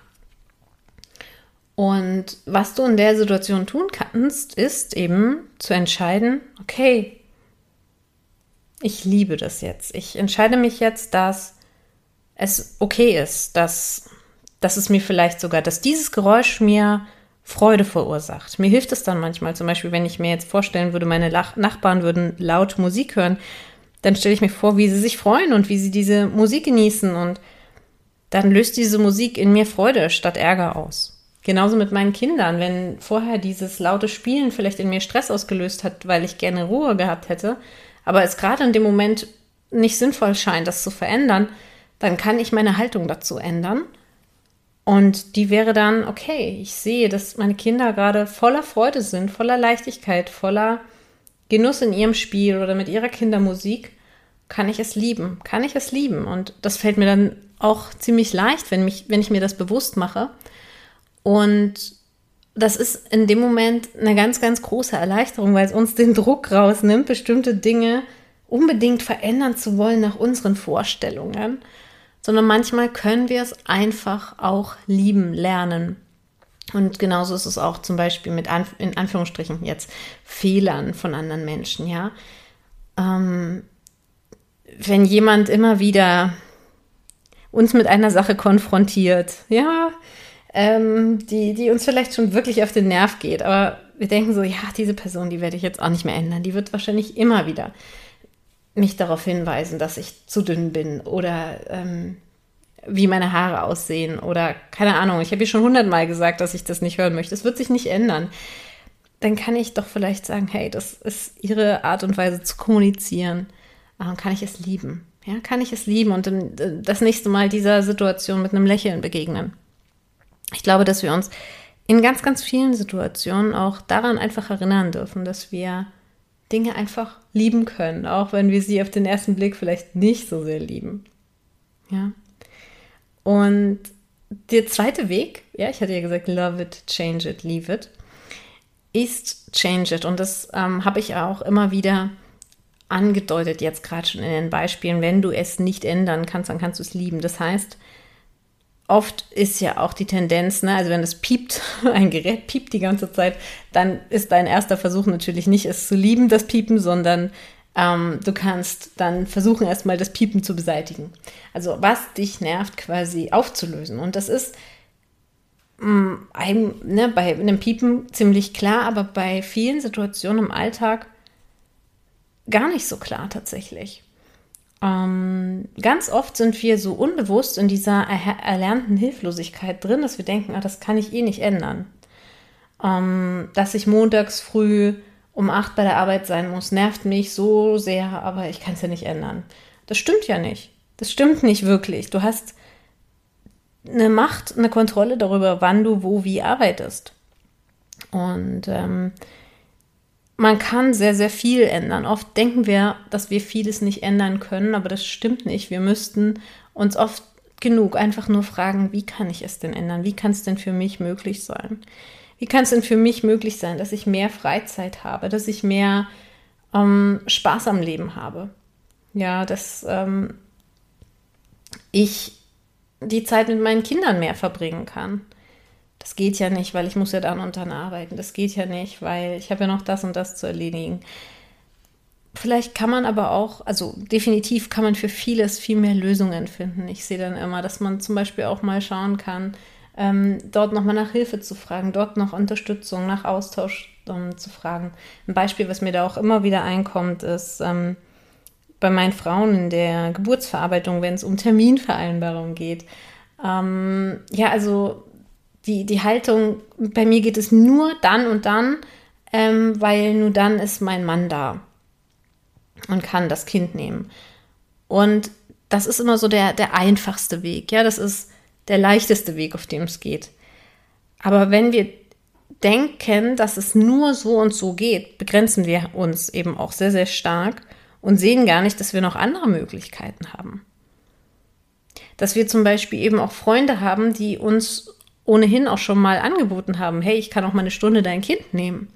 Und 1.75 2.37
was 2.45 2.73
du 2.73 2.85
in 2.85 2.95
der 2.95 3.17
Situation 3.17 3.65
tun 3.65 3.87
kannst, 3.91 4.55
ist 4.55 4.95
eben 4.95 5.49
zu 5.59 5.73
entscheiden, 5.73 6.41
okay, 6.61 7.19
ich 8.81 9.03
liebe 9.03 9.35
das 9.35 9.61
jetzt. 9.61 9.93
Ich 9.95 10.15
entscheide 10.15 10.57
mich 10.57 10.79
jetzt, 10.79 11.13
dass 11.13 11.55
es 12.35 12.75
okay 12.79 13.21
ist, 13.21 13.57
dass, 13.57 14.09
dass 14.65 14.77
es 14.77 14.89
mir 14.89 14.99
vielleicht 14.99 15.39
sogar, 15.39 15.61
dass 15.61 15.79
dieses 15.79 16.11
Geräusch 16.11 16.59
mir 16.59 17.05
Freude 17.43 17.85
verursacht. 17.85 18.57
Mir 18.57 18.67
hilft 18.67 18.91
es 18.91 19.03
dann 19.03 19.19
manchmal, 19.19 19.55
zum 19.55 19.67
Beispiel, 19.67 19.91
wenn 19.91 20.07
ich 20.07 20.17
mir 20.17 20.31
jetzt 20.31 20.49
vorstellen 20.49 20.91
würde, 20.91 21.05
meine 21.05 21.29
Lach 21.29 21.55
Nachbarn 21.55 22.01
würden 22.01 22.33
laut 22.39 22.79
Musik 22.79 23.15
hören, 23.15 23.37
dann 24.01 24.15
stelle 24.15 24.33
ich 24.33 24.41
mir 24.41 24.49
vor, 24.49 24.75
wie 24.75 24.89
sie 24.89 24.97
sich 24.97 25.19
freuen 25.19 25.53
und 25.53 25.69
wie 25.69 25.77
sie 25.77 25.91
diese 25.91 26.25
Musik 26.25 26.65
genießen 26.65 27.15
und 27.15 27.39
dann 28.31 28.49
löst 28.49 28.75
diese 28.75 28.97
Musik 28.97 29.37
in 29.37 29.53
mir 29.53 29.67
Freude 29.67 30.09
statt 30.09 30.35
Ärger 30.35 30.75
aus. 30.75 31.21
Genauso 31.43 31.75
mit 31.75 31.91
meinen 31.91 32.11
Kindern, 32.11 32.59
wenn 32.59 32.99
vorher 32.99 33.37
dieses 33.37 33.77
laute 33.77 34.07
Spielen 34.07 34.51
vielleicht 34.51 34.79
in 34.79 34.89
mir 34.89 34.99
Stress 34.99 35.29
ausgelöst 35.29 35.83
hat, 35.83 36.07
weil 36.07 36.23
ich 36.23 36.39
gerne 36.39 36.63
Ruhe 36.63 36.95
gehabt 36.95 37.29
hätte, 37.29 37.57
aber 38.03 38.23
es 38.23 38.37
gerade 38.37 38.63
in 38.63 38.73
dem 38.73 38.81
Moment 38.81 39.27
nicht 39.69 39.99
sinnvoll 39.99 40.33
scheint, 40.33 40.67
das 40.67 40.81
zu 40.81 40.89
verändern, 40.89 41.49
dann 41.99 42.17
kann 42.17 42.39
ich 42.39 42.51
meine 42.51 42.77
Haltung 42.77 43.07
dazu 43.07 43.37
ändern. 43.37 43.83
Und 44.85 45.35
die 45.35 45.49
wäre 45.49 45.73
dann, 45.73 46.07
okay, 46.07 46.59
ich 46.61 46.73
sehe, 46.75 47.09
dass 47.09 47.37
meine 47.37 47.55
Kinder 47.55 47.91
gerade 47.93 48.27
voller 48.27 48.63
Freude 48.63 49.01
sind, 49.01 49.31
voller 49.31 49.57
Leichtigkeit, 49.57 50.29
voller 50.29 50.79
Genuss 51.49 51.81
in 51.81 51.91
ihrem 51.91 52.13
Spiel 52.13 52.57
oder 52.57 52.75
mit 52.75 52.87
ihrer 52.87 53.09
Kindermusik. 53.09 53.91
Kann 54.47 54.69
ich 54.69 54.79
es 54.79 54.95
lieben? 54.95 55.39
Kann 55.43 55.63
ich 55.63 55.75
es 55.75 55.91
lieben? 55.91 56.25
Und 56.25 56.53
das 56.61 56.77
fällt 56.77 56.97
mir 56.97 57.07
dann 57.07 57.35
auch 57.57 57.93
ziemlich 57.95 58.31
leicht, 58.31 58.69
wenn, 58.69 58.85
mich, 58.85 59.05
wenn 59.07 59.21
ich 59.21 59.31
mir 59.31 59.41
das 59.41 59.57
bewusst 59.57 59.97
mache. 59.97 60.29
Und 61.23 61.95
das 62.53 62.75
ist 62.75 63.11
in 63.11 63.25
dem 63.25 63.39
Moment 63.39 63.89
eine 63.99 64.13
ganz, 64.13 64.39
ganz 64.39 64.61
große 64.61 64.95
Erleichterung, 64.95 65.55
weil 65.55 65.65
es 65.65 65.73
uns 65.73 65.95
den 65.95 66.13
Druck 66.13 66.51
rausnimmt, 66.51 67.07
bestimmte 67.07 67.55
Dinge 67.55 68.03
unbedingt 68.47 69.01
verändern 69.01 69.57
zu 69.57 69.77
wollen 69.77 69.99
nach 69.99 70.15
unseren 70.15 70.55
Vorstellungen, 70.55 71.59
sondern 72.25 72.47
manchmal 72.47 72.89
können 72.89 73.29
wir 73.29 73.43
es 73.43 73.53
einfach 73.67 74.39
auch 74.39 74.77
lieben 74.87 75.31
lernen. 75.31 75.97
Und 76.73 76.97
genauso 76.97 77.35
ist 77.35 77.45
es 77.45 77.59
auch 77.59 77.83
zum 77.83 77.97
Beispiel 77.97 78.31
mit 78.31 78.51
Anf 78.51 78.73
in 78.79 78.97
Anführungsstrichen 78.97 79.63
jetzt 79.63 79.91
Fehlern 80.23 80.95
von 80.95 81.13
anderen 81.13 81.45
Menschen, 81.45 81.85
ja. 81.85 82.09
Ähm, 82.97 83.61
wenn 84.79 85.05
jemand 85.05 85.49
immer 85.49 85.77
wieder 85.77 86.33
uns 87.51 87.73
mit 87.73 87.85
einer 87.85 88.09
Sache 88.09 88.33
konfrontiert, 88.33 89.35
ja, 89.49 89.91
ähm, 90.51 91.27
die, 91.27 91.53
die 91.53 91.69
uns 91.69 91.85
vielleicht 91.85 92.15
schon 92.15 92.33
wirklich 92.33 92.63
auf 92.63 92.71
den 92.71 92.87
Nerv 92.87 93.19
geht. 93.19 93.43
Aber 93.43 93.77
wir 93.99 94.07
denken 94.07 94.33
so, 94.33 94.41
ja, 94.41 94.57
diese 94.75 94.95
Person, 94.95 95.29
die 95.29 95.41
werde 95.41 95.57
ich 95.57 95.61
jetzt 95.61 95.79
auch 95.79 95.89
nicht 95.89 96.05
mehr 96.05 96.15
ändern. 96.15 96.41
Die 96.41 96.55
wird 96.55 96.73
wahrscheinlich 96.73 97.17
immer 97.17 97.45
wieder 97.45 97.71
mich 98.75 98.97
darauf 98.97 99.23
hinweisen, 99.23 99.79
dass 99.79 99.97
ich 99.97 100.27
zu 100.27 100.41
dünn 100.41 100.71
bin 100.71 101.01
oder 101.01 101.59
ähm, 101.69 102.17
wie 102.85 103.07
meine 103.07 103.31
Haare 103.31 103.63
aussehen 103.63 104.19
oder 104.19 104.53
keine 104.71 104.95
Ahnung. 104.95 105.21
Ich 105.21 105.31
habe 105.31 105.41
ihr 105.41 105.47
schon 105.47 105.63
hundertmal 105.63 106.07
gesagt, 106.07 106.41
dass 106.41 106.53
ich 106.53 106.65
das 106.65 106.81
nicht 106.81 106.97
hören 106.97 107.15
möchte. 107.15 107.33
Es 107.33 107.43
wird 107.43 107.57
sich 107.57 107.69
nicht 107.69 107.87
ändern. 107.87 108.29
Dann 109.21 109.35
kann 109.35 109.55
ich 109.55 109.73
doch 109.73 109.85
vielleicht 109.85 110.25
sagen, 110.25 110.47
hey, 110.51 110.69
das 110.69 110.93
ist 110.93 111.41
ihre 111.41 111.83
Art 111.83 112.03
und 112.03 112.17
Weise 112.17 112.43
zu 112.43 112.57
kommunizieren. 112.57 113.47
Ähm, 113.99 114.17
kann 114.17 114.33
ich 114.33 114.43
es 114.43 114.59
lieben? 114.59 115.07
Ja, 115.25 115.39
kann 115.41 115.61
ich 115.61 115.73
es 115.73 115.87
lieben 115.87 116.11
und 116.11 116.27
dann 116.27 116.57
äh, 116.57 116.81
das 116.81 117.01
nächste 117.01 117.29
Mal 117.29 117.49
dieser 117.49 117.81
Situation 117.81 118.41
mit 118.41 118.53
einem 118.53 118.65
Lächeln 118.65 119.01
begegnen. 119.01 119.53
Ich 120.53 120.61
glaube, 120.61 120.85
dass 120.85 121.01
wir 121.01 121.13
uns 121.13 121.31
in 121.87 122.01
ganz, 122.01 122.21
ganz 122.21 122.43
vielen 122.43 122.73
Situationen 122.73 123.55
auch 123.55 123.81
daran 123.81 124.17
einfach 124.17 124.49
erinnern 124.49 124.91
dürfen, 124.91 125.25
dass 125.25 125.51
wir 125.51 125.87
Dinge 126.51 126.75
einfach 126.75 127.17
lieben 127.33 127.65
können, 127.65 128.05
auch 128.05 128.33
wenn 128.33 128.49
wir 128.49 128.61
sie 128.61 128.81
auf 128.81 128.89
den 128.89 129.05
ersten 129.05 129.35
Blick 129.35 129.55
vielleicht 129.55 129.95
nicht 129.95 130.29
so 130.29 130.43
sehr 130.43 130.59
lieben. 130.59 131.05
Ja. 131.89 132.11
Und 133.23 133.79
der 134.51 134.67
zweite 134.67 135.09
Weg, 135.09 135.43
ja, 135.53 135.69
ich 135.69 135.81
hatte 135.81 135.93
ja 135.93 136.01
gesagt, 136.01 136.27
love 136.27 136.61
it, 136.61 136.83
change 136.87 137.29
it, 137.29 137.43
leave 137.43 137.71
it, 137.71 137.89
ist 138.93 139.51
change 139.53 139.95
it. 139.95 140.05
Und 140.05 140.19
das 140.19 140.47
ähm, 140.53 140.85
habe 140.85 140.99
ich 140.99 141.15
auch 141.15 141.41
immer 141.41 141.71
wieder 141.71 142.11
angedeutet, 142.87 143.61
jetzt 143.61 143.83
gerade 143.83 144.07
schon 144.07 144.21
in 144.21 144.29
den 144.29 144.49
Beispielen. 144.49 145.01
Wenn 145.01 145.21
du 145.21 145.31
es 145.31 145.59
nicht 145.59 145.83
ändern 145.85 146.25
kannst, 146.25 146.49
dann 146.49 146.59
kannst 146.59 146.79
du 146.79 146.83
es 146.83 146.93
lieben. 146.93 147.21
Das 147.21 147.39
heißt, 147.39 147.77
oft 148.87 149.25
ist 149.31 149.61
ja 149.61 149.77
auch 149.77 149.93
die 149.93 150.05
Tendenz, 150.05 150.61
ne, 150.63 150.75
also 150.75 150.89
wenn 150.89 151.01
es 151.01 151.15
piept, 151.15 151.61
ein 151.93 152.09
Gerät 152.09 152.47
piept 152.47 152.73
die 152.73 152.79
ganze 152.79 153.11
Zeit, 153.11 153.37
dann 153.71 153.99
ist 154.09 154.31
dein 154.31 154.47
erster 154.47 154.77
Versuch 154.77 155.05
natürlich 155.05 155.47
nicht, 155.47 155.65
es 155.65 155.87
zu 155.87 155.95
lieben, 155.95 156.29
das 156.29 156.45
Piepen, 156.47 156.79
sondern 156.79 157.31
ähm, 157.75 158.19
du 158.23 158.31
kannst 158.31 158.91
dann 158.97 159.27
versuchen, 159.27 159.67
erstmal 159.67 159.97
das 159.97 160.13
Piepen 160.13 160.43
zu 160.43 160.55
beseitigen. 160.55 161.11
Also 161.53 161.77
was 161.79 162.13
dich 162.13 162.41
nervt, 162.41 162.77
quasi 162.77 163.31
aufzulösen. 163.31 163.99
Und 163.99 164.15
das 164.15 164.29
ist 164.29 164.55
mh, 165.79 165.89
mm, 165.89 166.27
ein, 166.33 166.73
ne, 166.83 167.09
bei 167.09 167.33
einem 167.35 167.59
Piepen 167.59 168.11
ziemlich 168.13 168.53
klar, 168.53 168.83
aber 168.83 169.03
bei 169.03 169.41
vielen 169.41 169.81
Situationen 169.81 170.45
im 170.45 170.51
Alltag 170.51 171.07
gar 172.49 172.69
nicht 172.69 172.87
so 172.87 172.97
klar 172.97 173.29
tatsächlich. 173.29 174.03
Ähm, 174.85 175.67
ganz 175.81 176.09
oft 176.09 176.37
sind 176.37 176.61
wir 176.61 176.77
so 176.77 176.93
unbewusst 176.93 177.57
in 177.57 177.67
dieser 177.67 178.05
er 178.07 178.37
erlernten 178.43 178.97
Hilflosigkeit 178.97 179.83
drin, 179.83 180.03
dass 180.03 180.19
wir 180.19 180.25
denken, 180.25 180.53
ah, 180.53 180.59
das 180.59 180.79
kann 180.79 180.97
ich 180.97 181.11
eh 181.11 181.23
nicht 181.23 181.41
ändern. 181.41 181.87
Ähm, 182.83 183.49
dass 183.55 183.73
ich 183.73 183.87
montags 183.87 184.41
früh 184.41 184.93
um 185.33 185.49
acht 185.49 185.75
bei 185.75 185.83
der 185.83 185.97
Arbeit 185.97 186.27
sein 186.27 186.51
muss, 186.51 186.71
nervt 186.71 187.03
mich 187.03 187.33
so 187.33 187.77
sehr, 187.77 188.21
aber 188.21 188.47
ich 188.47 188.61
kann 188.61 188.75
es 188.75 188.81
ja 188.81 188.87
nicht 188.87 189.05
ändern. 189.05 189.43
Das 189.87 189.97
stimmt 189.97 190.27
ja 190.27 190.37
nicht. 190.37 190.71
Das 190.97 191.11
stimmt 191.11 191.41
nicht 191.41 191.65
wirklich. 191.65 192.09
Du 192.09 192.21
hast 192.21 192.53
eine 193.89 194.09
Macht, 194.09 194.57
eine 194.57 194.69
Kontrolle 194.69 195.17
darüber, 195.17 195.61
wann 195.61 195.83
du 195.83 196.03
wo 196.03 196.23
wie 196.23 196.41
arbeitest. 196.41 197.13
Und 198.11 198.67
ähm, 198.67 199.11
man 200.37 200.59
kann 200.59 200.93
sehr, 200.93 201.15
sehr 201.15 201.29
viel 201.29 201.61
ändern. 201.61 202.05
Oft 202.05 202.35
denken 202.35 202.65
wir, 202.65 202.97
dass 203.09 203.29
wir 203.29 203.39
vieles 203.39 203.81
nicht 203.81 204.03
ändern 204.03 204.39
können, 204.39 204.75
aber 204.75 204.89
das 204.89 205.05
stimmt 205.05 205.45
nicht. 205.45 205.69
Wir 205.69 205.79
müssten 205.79 206.41
uns 206.73 206.97
oft 206.97 207.23
genug 207.61 207.95
einfach 207.95 208.27
nur 208.27 208.43
fragen, 208.43 208.91
wie 208.91 209.05
kann 209.05 209.29
ich 209.29 209.43
es 209.43 209.59
denn 209.59 209.73
ändern? 209.73 210.03
Wie 210.03 210.15
kann 210.15 210.31
es 210.31 210.43
denn 210.43 210.57
für 210.57 210.73
mich 210.73 210.99
möglich 210.99 211.43
sein? 211.43 211.79
Wie 212.37 212.47
kann 212.47 212.63
es 212.63 212.71
denn 212.71 212.83
für 212.83 212.97
mich 212.97 213.23
möglich 213.23 213.57
sein, 213.57 213.77
dass 213.77 213.93
ich 213.93 214.05
mehr 214.05 214.29
Freizeit 214.29 215.05
habe, 215.05 215.29
dass 215.29 215.47
ich 215.47 215.63
mehr 215.63 216.07
ähm, 216.73 217.21
Spaß 217.27 217.69
am 217.69 217.79
Leben 217.79 218.15
habe? 218.15 218.49
Ja, 219.13 219.45
dass 219.45 219.85
ähm, 219.87 220.33
ich 221.91 222.33
die 222.99 223.23
Zeit 223.23 223.47
mit 223.47 223.61
meinen 223.61 223.83
Kindern 223.83 224.19
mehr 224.19 224.35
verbringen 224.35 224.85
kann 224.85 225.21
das 226.05 226.15
geht 226.15 226.37
ja 226.37 226.51
nicht, 226.51 226.75
weil 226.75 226.85
ich 226.85 226.95
muss 226.95 227.13
ja 227.13 227.19
dann 227.19 227.39
und 227.39 227.57
dann 227.57 227.71
arbeiten. 227.71 228.15
Das 228.15 228.33
geht 228.33 228.55
ja 228.55 228.67
nicht, 228.67 229.01
weil 229.01 229.39
ich 229.39 229.49
habe 229.49 229.61
ja 229.61 229.67
noch 229.67 229.81
das 229.81 230.03
und 230.03 230.15
das 230.15 230.35
zu 230.35 230.45
erledigen. 230.45 230.99
Vielleicht 232.35 232.75
kann 232.75 232.91
man 232.91 233.07
aber 233.07 233.31
auch, 233.31 233.65
also 233.65 233.95
definitiv 233.97 234.69
kann 234.69 234.83
man 234.83 234.93
für 234.93 235.09
vieles 235.09 235.57
viel 235.57 235.77
mehr 235.77 235.95
Lösungen 235.95 236.45
finden. 236.45 236.87
Ich 236.89 237.05
sehe 237.05 237.17
dann 237.17 237.35
immer, 237.35 237.63
dass 237.63 237.79
man 237.79 238.01
zum 238.01 238.13
Beispiel 238.13 238.43
auch 238.43 238.61
mal 238.61 238.81
schauen 238.81 239.17
kann, 239.17 239.55
ähm, 239.97 240.37
dort 240.51 240.73
nochmal 240.73 240.93
nach 240.93 241.09
Hilfe 241.09 241.39
zu 241.39 241.55
fragen, 241.55 241.91
dort 241.91 242.17
noch 242.17 242.33
Unterstützung, 242.33 243.07
nach 243.07 243.25
Austausch 243.25 243.89
um 244.07 244.37
zu 244.37 244.51
fragen. 244.51 244.91
Ein 245.27 245.33
Beispiel, 245.33 245.67
was 245.69 245.81
mir 245.81 245.91
da 245.91 246.05
auch 246.05 246.17
immer 246.17 246.43
wieder 246.43 246.61
einkommt, 246.61 247.23
ist 247.23 247.61
ähm, 247.61 247.95
bei 248.79 248.91
meinen 248.91 249.11
Frauen 249.11 249.55
in 249.55 249.69
der 249.71 250.11
Geburtsverarbeitung, 250.11 251.01
wenn 251.01 251.15
es 251.15 251.23
um 251.23 251.35
Terminvereinbarung 251.35 252.53
geht. 252.53 252.85
Ähm, 253.43 254.19
ja, 254.31 254.51
also 254.51 255.04
die, 255.65 255.85
die 255.85 256.01
Haltung, 256.01 256.61
bei 256.77 257.05
mir 257.05 257.21
geht 257.21 257.37
es 257.37 257.51
nur 257.51 257.93
dann 258.01 258.27
und 258.27 258.45
dann, 258.45 258.77
ähm, 259.33 259.79
weil 259.81 260.13
nur 260.13 260.31
dann 260.31 260.59
ist 260.59 260.81
mein 260.81 261.05
Mann 261.05 261.29
da 261.29 261.61
und 262.87 263.03
kann 263.03 263.29
das 263.29 263.45
Kind 263.45 263.75
nehmen. 263.75 264.11
Und 264.87 265.31
das 265.69 265.87
ist 265.87 265.99
immer 265.99 266.17
so 266.17 266.27
der, 266.27 266.53
der 266.53 266.73
einfachste 266.73 267.43
Weg. 267.43 267.71
Ja, 267.71 267.83
das 267.83 267.97
ist 267.97 268.31
der 268.67 268.77
leichteste 268.77 269.35
Weg, 269.35 269.55
auf 269.55 269.67
dem 269.67 269.83
es 269.83 269.99
geht. 269.99 270.29
Aber 271.19 271.49
wenn 271.49 271.71
wir 271.71 271.89
denken, 272.63 273.35
dass 273.35 273.57
es 273.57 273.75
nur 273.75 274.13
so 274.13 274.37
und 274.37 274.53
so 274.53 274.73
geht, 274.73 275.17
begrenzen 275.17 275.65
wir 275.65 275.89
uns 275.93 276.29
eben 276.29 276.57
auch 276.57 276.71
sehr, 276.71 276.91
sehr 276.91 277.05
stark 277.05 277.61
und 278.01 278.17
sehen 278.17 278.45
gar 278.45 278.61
nicht, 278.61 278.79
dass 278.79 278.93
wir 278.93 279.01
noch 279.01 279.15
andere 279.15 279.47
Möglichkeiten 279.47 280.33
haben. 280.33 280.63
Dass 282.17 282.35
wir 282.35 282.47
zum 282.47 282.63
Beispiel 282.63 282.99
eben 282.99 283.19
auch 283.19 283.31
Freunde 283.31 283.81
haben, 283.81 284.13
die 284.13 284.37
uns 284.37 284.94
ohnehin 285.25 285.67
auch 285.67 285.77
schon 285.77 285.97
mal 285.97 286.19
angeboten 286.19 286.79
haben, 286.79 287.01
hey, 287.01 287.17
ich 287.17 287.29
kann 287.29 287.43
auch 287.43 287.53
mal 287.53 287.61
eine 287.61 287.71
Stunde 287.71 288.01
dein 288.03 288.21
Kind 288.21 288.53
nehmen, 288.53 288.89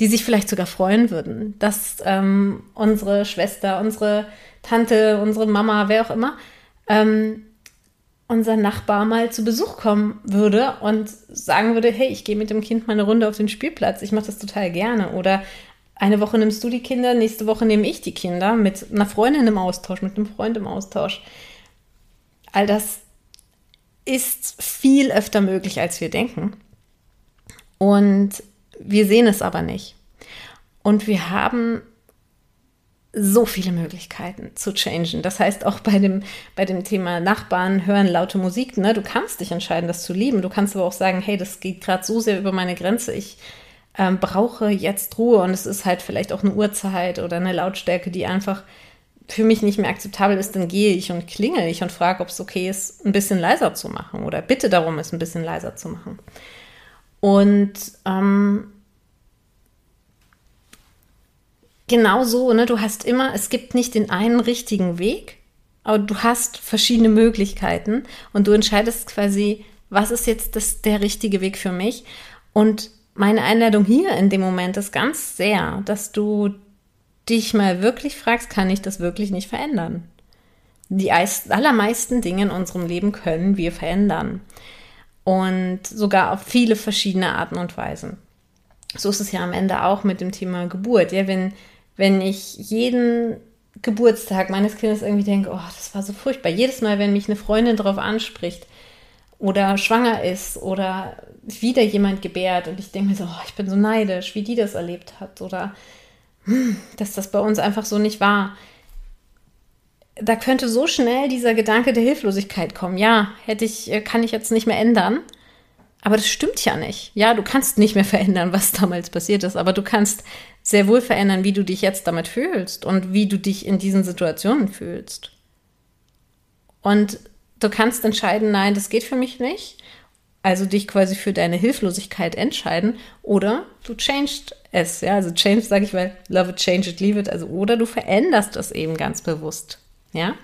die 0.00 0.06
sich 0.06 0.24
vielleicht 0.24 0.48
sogar 0.48 0.66
freuen 0.66 1.10
würden, 1.10 1.58
dass 1.58 1.96
ähm, 2.04 2.62
unsere 2.74 3.24
Schwester, 3.24 3.80
unsere 3.80 4.26
Tante, 4.62 5.20
unsere 5.20 5.46
Mama, 5.46 5.88
wer 5.88 6.06
auch 6.06 6.10
immer, 6.10 6.36
ähm, 6.88 7.44
unser 8.28 8.56
Nachbar 8.56 9.04
mal 9.04 9.30
zu 9.30 9.44
Besuch 9.44 9.76
kommen 9.76 10.20
würde 10.24 10.74
und 10.80 11.08
sagen 11.08 11.74
würde, 11.74 11.90
hey, 11.90 12.08
ich 12.08 12.24
gehe 12.24 12.36
mit 12.36 12.50
dem 12.50 12.62
Kind 12.62 12.86
mal 12.86 12.94
eine 12.94 13.02
Runde 13.02 13.28
auf 13.28 13.36
den 13.36 13.48
Spielplatz, 13.48 14.02
ich 14.02 14.12
mache 14.12 14.26
das 14.26 14.38
total 14.38 14.70
gerne. 14.70 15.10
Oder 15.10 15.42
eine 15.94 16.20
Woche 16.20 16.38
nimmst 16.38 16.64
du 16.64 16.70
die 16.70 16.82
Kinder, 16.82 17.14
nächste 17.14 17.46
Woche 17.46 17.66
nehme 17.66 17.86
ich 17.86 18.00
die 18.00 18.14
Kinder 18.14 18.54
mit 18.54 18.90
einer 18.90 19.06
Freundin 19.06 19.46
im 19.46 19.58
Austausch, 19.58 20.02
mit 20.02 20.16
einem 20.16 20.26
Freund 20.26 20.56
im 20.56 20.66
Austausch. 20.66 21.22
All 22.52 22.66
das 22.66 23.00
ist 24.04 24.60
viel 24.62 25.12
öfter 25.12 25.40
möglich, 25.40 25.80
als 25.80 26.00
wir 26.00 26.10
denken. 26.10 26.56
Und 27.78 28.42
wir 28.78 29.06
sehen 29.06 29.26
es 29.26 29.42
aber 29.42 29.62
nicht. 29.62 29.96
Und 30.82 31.06
wir 31.06 31.30
haben 31.30 31.82
so 33.14 33.44
viele 33.44 33.72
Möglichkeiten 33.72 34.52
zu 34.54 34.72
changen. 34.72 35.20
Das 35.20 35.38
heißt 35.38 35.66
auch 35.66 35.80
bei 35.80 35.98
dem, 35.98 36.22
bei 36.56 36.64
dem 36.64 36.82
Thema 36.82 37.20
Nachbarn 37.20 37.86
hören 37.86 38.06
laute 38.06 38.38
Musik, 38.38 38.78
ne, 38.78 38.94
du 38.94 39.02
kannst 39.02 39.40
dich 39.40 39.52
entscheiden, 39.52 39.86
das 39.86 40.02
zu 40.02 40.14
lieben. 40.14 40.40
Du 40.40 40.48
kannst 40.48 40.74
aber 40.74 40.86
auch 40.86 40.92
sagen, 40.92 41.20
hey, 41.20 41.36
das 41.36 41.60
geht 41.60 41.82
gerade 41.82 42.04
so 42.04 42.20
sehr 42.20 42.38
über 42.38 42.52
meine 42.52 42.74
Grenze. 42.74 43.12
Ich 43.12 43.36
ähm, 43.98 44.18
brauche 44.18 44.68
jetzt 44.70 45.18
Ruhe 45.18 45.42
und 45.42 45.50
es 45.50 45.66
ist 45.66 45.84
halt 45.84 46.00
vielleicht 46.00 46.32
auch 46.32 46.42
eine 46.42 46.54
Uhrzeit 46.54 47.18
oder 47.18 47.36
eine 47.36 47.52
Lautstärke, 47.52 48.10
die 48.10 48.26
einfach 48.26 48.62
für 49.28 49.44
mich 49.44 49.62
nicht 49.62 49.78
mehr 49.78 49.90
akzeptabel 49.90 50.36
ist, 50.36 50.54
dann 50.56 50.68
gehe 50.68 50.94
ich 50.94 51.10
und 51.12 51.26
klingel 51.26 51.68
ich 51.68 51.82
und 51.82 51.92
frage, 51.92 52.22
ob 52.22 52.28
es 52.28 52.40
okay 52.40 52.68
ist, 52.68 53.04
ein 53.04 53.12
bisschen 53.12 53.38
leiser 53.38 53.74
zu 53.74 53.88
machen 53.88 54.24
oder 54.24 54.42
bitte 54.42 54.68
darum, 54.68 54.98
es 54.98 55.12
ein 55.12 55.18
bisschen 55.18 55.44
leiser 55.44 55.76
zu 55.76 55.88
machen. 55.88 56.18
Und 57.20 57.72
ähm, 58.04 58.72
genau 61.88 62.24
so, 62.24 62.52
ne, 62.52 62.66
du 62.66 62.80
hast 62.80 63.04
immer, 63.04 63.34
es 63.34 63.48
gibt 63.48 63.74
nicht 63.74 63.94
den 63.94 64.10
einen 64.10 64.40
richtigen 64.40 64.98
Weg, 64.98 65.38
aber 65.84 65.98
du 65.98 66.16
hast 66.16 66.56
verschiedene 66.56 67.08
Möglichkeiten 67.08 68.04
und 68.32 68.46
du 68.46 68.52
entscheidest 68.52 69.06
quasi, 69.06 69.64
was 69.90 70.10
ist 70.10 70.26
jetzt 70.26 70.56
das, 70.56 70.82
der 70.82 71.00
richtige 71.00 71.40
Weg 71.40 71.58
für 71.58 71.72
mich. 71.72 72.04
Und 72.52 72.90
meine 73.14 73.42
Einladung 73.42 73.84
hier 73.84 74.12
in 74.12 74.30
dem 74.30 74.40
Moment 74.40 74.76
ist 74.76 74.92
ganz 74.92 75.36
sehr, 75.36 75.82
dass 75.84 76.12
du 76.12 76.54
dich 77.28 77.54
mal 77.54 77.82
wirklich 77.82 78.16
fragst, 78.16 78.50
kann 78.50 78.70
ich 78.70 78.82
das 78.82 79.00
wirklich 79.00 79.30
nicht 79.30 79.48
verändern? 79.48 80.04
Die 80.88 81.10
allermeisten 81.12 82.20
Dinge 82.20 82.42
in 82.42 82.50
unserem 82.50 82.86
Leben 82.86 83.12
können 83.12 83.56
wir 83.56 83.72
verändern. 83.72 84.40
Und 85.24 85.80
sogar 85.86 86.32
auf 86.32 86.42
viele 86.42 86.76
verschiedene 86.76 87.34
Arten 87.34 87.56
und 87.56 87.76
Weisen. 87.76 88.18
So 88.96 89.08
ist 89.08 89.20
es 89.20 89.32
ja 89.32 89.40
am 89.40 89.52
Ende 89.52 89.84
auch 89.84 90.04
mit 90.04 90.20
dem 90.20 90.32
Thema 90.32 90.66
Geburt. 90.66 91.12
Ja, 91.12 91.26
wenn, 91.26 91.54
wenn 91.96 92.20
ich 92.20 92.56
jeden 92.56 93.36
Geburtstag 93.80 94.50
meines 94.50 94.76
Kindes 94.76 95.02
irgendwie 95.02 95.24
denke, 95.24 95.50
oh, 95.50 95.60
das 95.74 95.94
war 95.94 96.02
so 96.02 96.12
furchtbar. 96.12 96.50
Jedes 96.50 96.82
Mal, 96.82 96.98
wenn 96.98 97.12
mich 97.12 97.28
eine 97.28 97.36
Freundin 97.36 97.76
darauf 97.76 97.98
anspricht 97.98 98.66
oder 99.38 99.78
schwanger 99.78 100.22
ist 100.22 100.58
oder 100.58 101.16
wieder 101.44 101.82
jemand 101.82 102.20
gebärt 102.20 102.68
und 102.68 102.78
ich 102.78 102.90
denke 102.92 103.10
mir 103.10 103.16
so, 103.16 103.24
oh, 103.24 103.42
ich 103.46 103.54
bin 103.54 103.68
so 103.68 103.76
neidisch, 103.76 104.34
wie 104.34 104.42
die 104.42 104.54
das 104.54 104.74
erlebt 104.74 105.20
hat 105.20 105.40
oder 105.40 105.74
dass 106.96 107.12
das 107.12 107.30
bei 107.30 107.38
uns 107.38 107.58
einfach 107.58 107.84
so 107.84 107.98
nicht 107.98 108.20
war. 108.20 108.56
Da 110.16 110.36
könnte 110.36 110.68
so 110.68 110.86
schnell 110.86 111.28
dieser 111.28 111.54
Gedanke 111.54 111.92
der 111.92 112.02
Hilflosigkeit 112.02 112.74
kommen. 112.74 112.98
Ja, 112.98 113.32
hätte 113.44 113.64
ich, 113.64 113.90
äh, 113.90 114.00
kann 114.00 114.22
ich 114.22 114.30
jetzt 114.30 114.52
nicht 114.52 114.66
mehr 114.66 114.78
ändern. 114.78 115.20
Aber 116.04 116.16
das 116.16 116.26
stimmt 116.26 116.64
ja 116.64 116.76
nicht. 116.76 117.12
Ja, 117.14 117.32
du 117.34 117.42
kannst 117.42 117.78
nicht 117.78 117.94
mehr 117.94 118.04
verändern, 118.04 118.52
was 118.52 118.72
damals 118.72 119.10
passiert 119.10 119.44
ist, 119.44 119.56
aber 119.56 119.72
du 119.72 119.82
kannst 119.82 120.24
sehr 120.62 120.86
wohl 120.86 121.00
verändern, 121.00 121.44
wie 121.44 121.52
du 121.52 121.64
dich 121.64 121.82
jetzt 121.82 122.06
damit 122.06 122.28
fühlst 122.28 122.84
und 122.84 123.12
wie 123.12 123.26
du 123.26 123.38
dich 123.38 123.66
in 123.66 123.78
diesen 123.78 124.04
Situationen 124.04 124.68
fühlst. 124.68 125.32
Und 126.82 127.18
du 127.60 127.70
kannst 127.70 128.04
entscheiden, 128.04 128.50
nein, 128.50 128.74
das 128.74 128.88
geht 128.88 129.04
für 129.04 129.16
mich 129.16 129.38
nicht 129.38 129.78
also 130.42 130.66
dich 130.66 130.88
quasi 130.88 131.14
für 131.14 131.32
deine 131.32 131.56
Hilflosigkeit 131.56 132.34
entscheiden 132.34 132.98
oder 133.22 133.66
du 133.84 133.94
changed 133.94 134.56
es, 134.72 135.02
ja, 135.02 135.14
also 135.14 135.30
change 135.32 135.62
sage 135.62 135.84
ich, 135.84 135.94
weil 135.94 136.16
love 136.28 136.50
it, 136.50 136.56
change 136.56 136.90
it, 136.90 137.00
leave 137.00 137.18
it, 137.18 137.28
also 137.28 137.46
oder 137.46 137.76
du 137.76 137.86
veränderst 137.86 138.56
das 138.56 138.72
eben 138.72 138.96
ganz 138.96 139.22
bewusst, 139.22 139.78
ja 140.12 140.34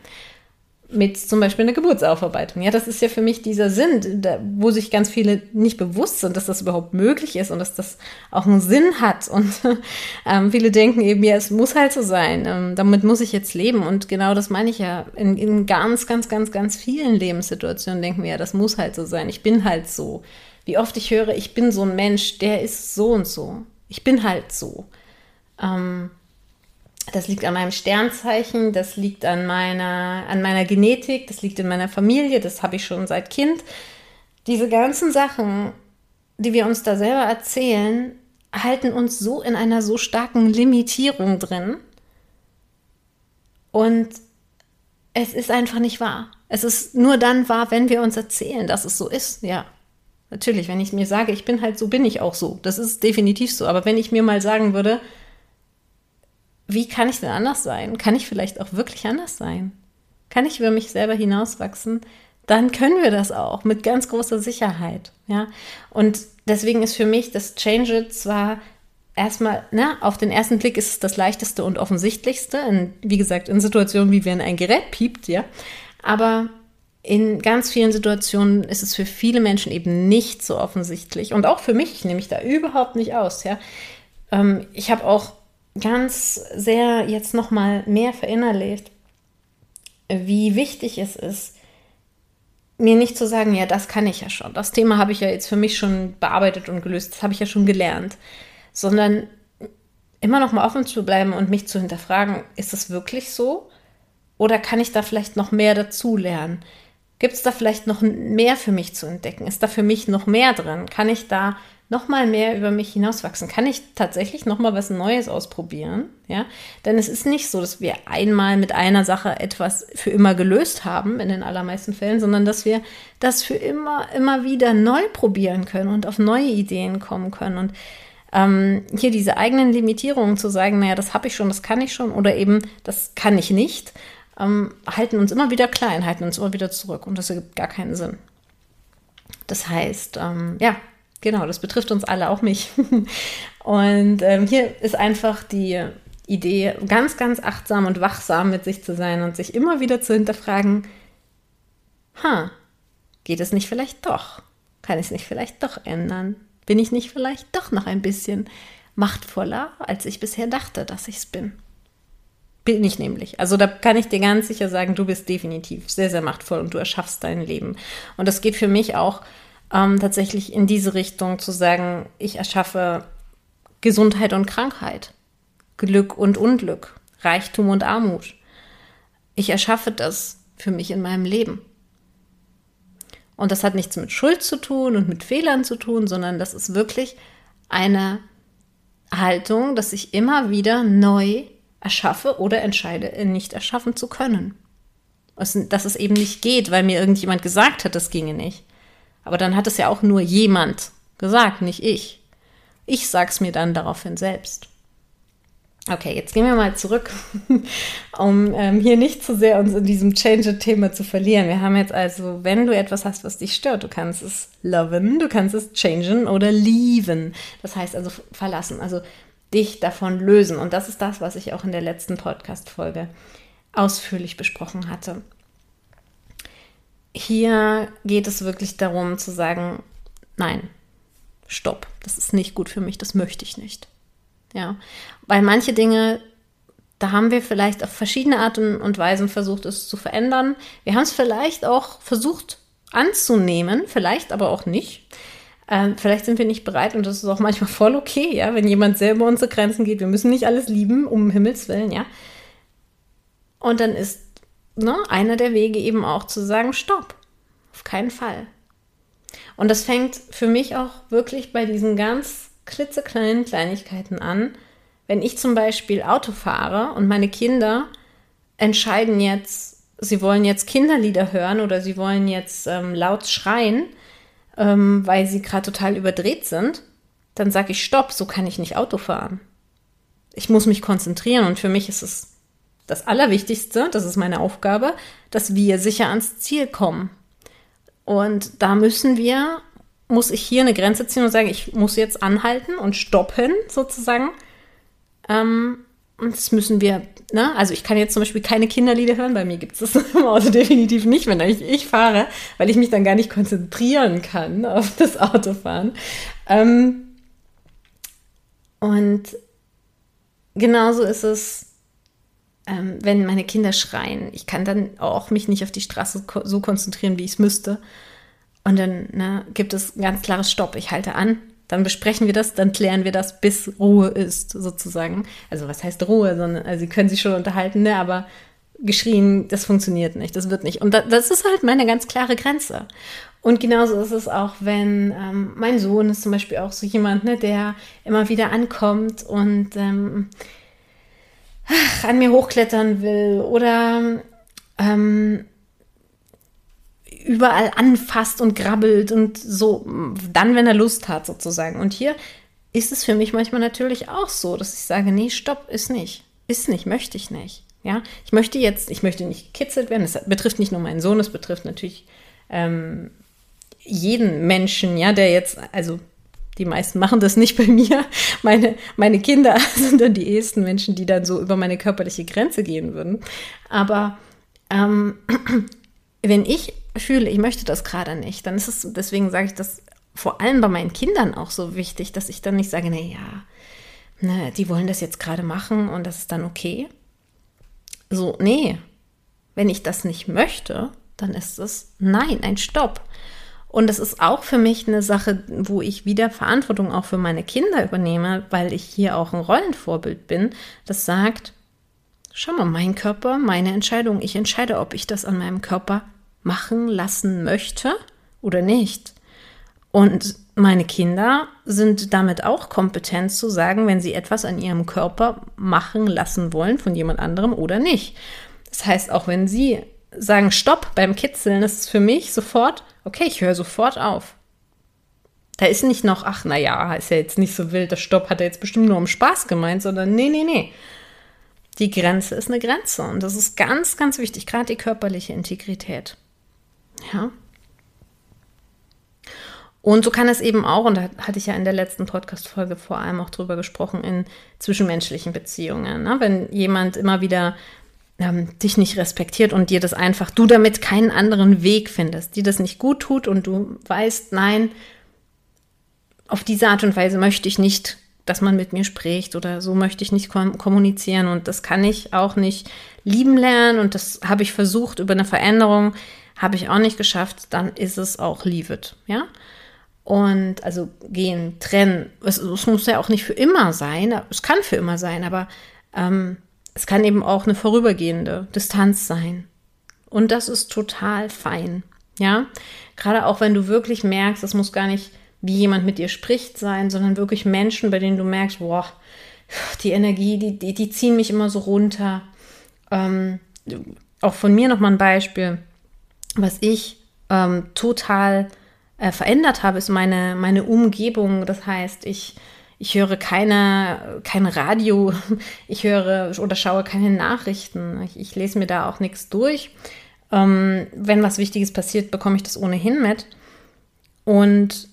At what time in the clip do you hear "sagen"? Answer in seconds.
54.40-54.72, 93.26-93.54, 130.50-130.78, 164.68-164.94, 171.52-172.06, 229.30-229.82, 256.44-256.72, 291.31-291.48, 413.48-413.87, 420.16-420.50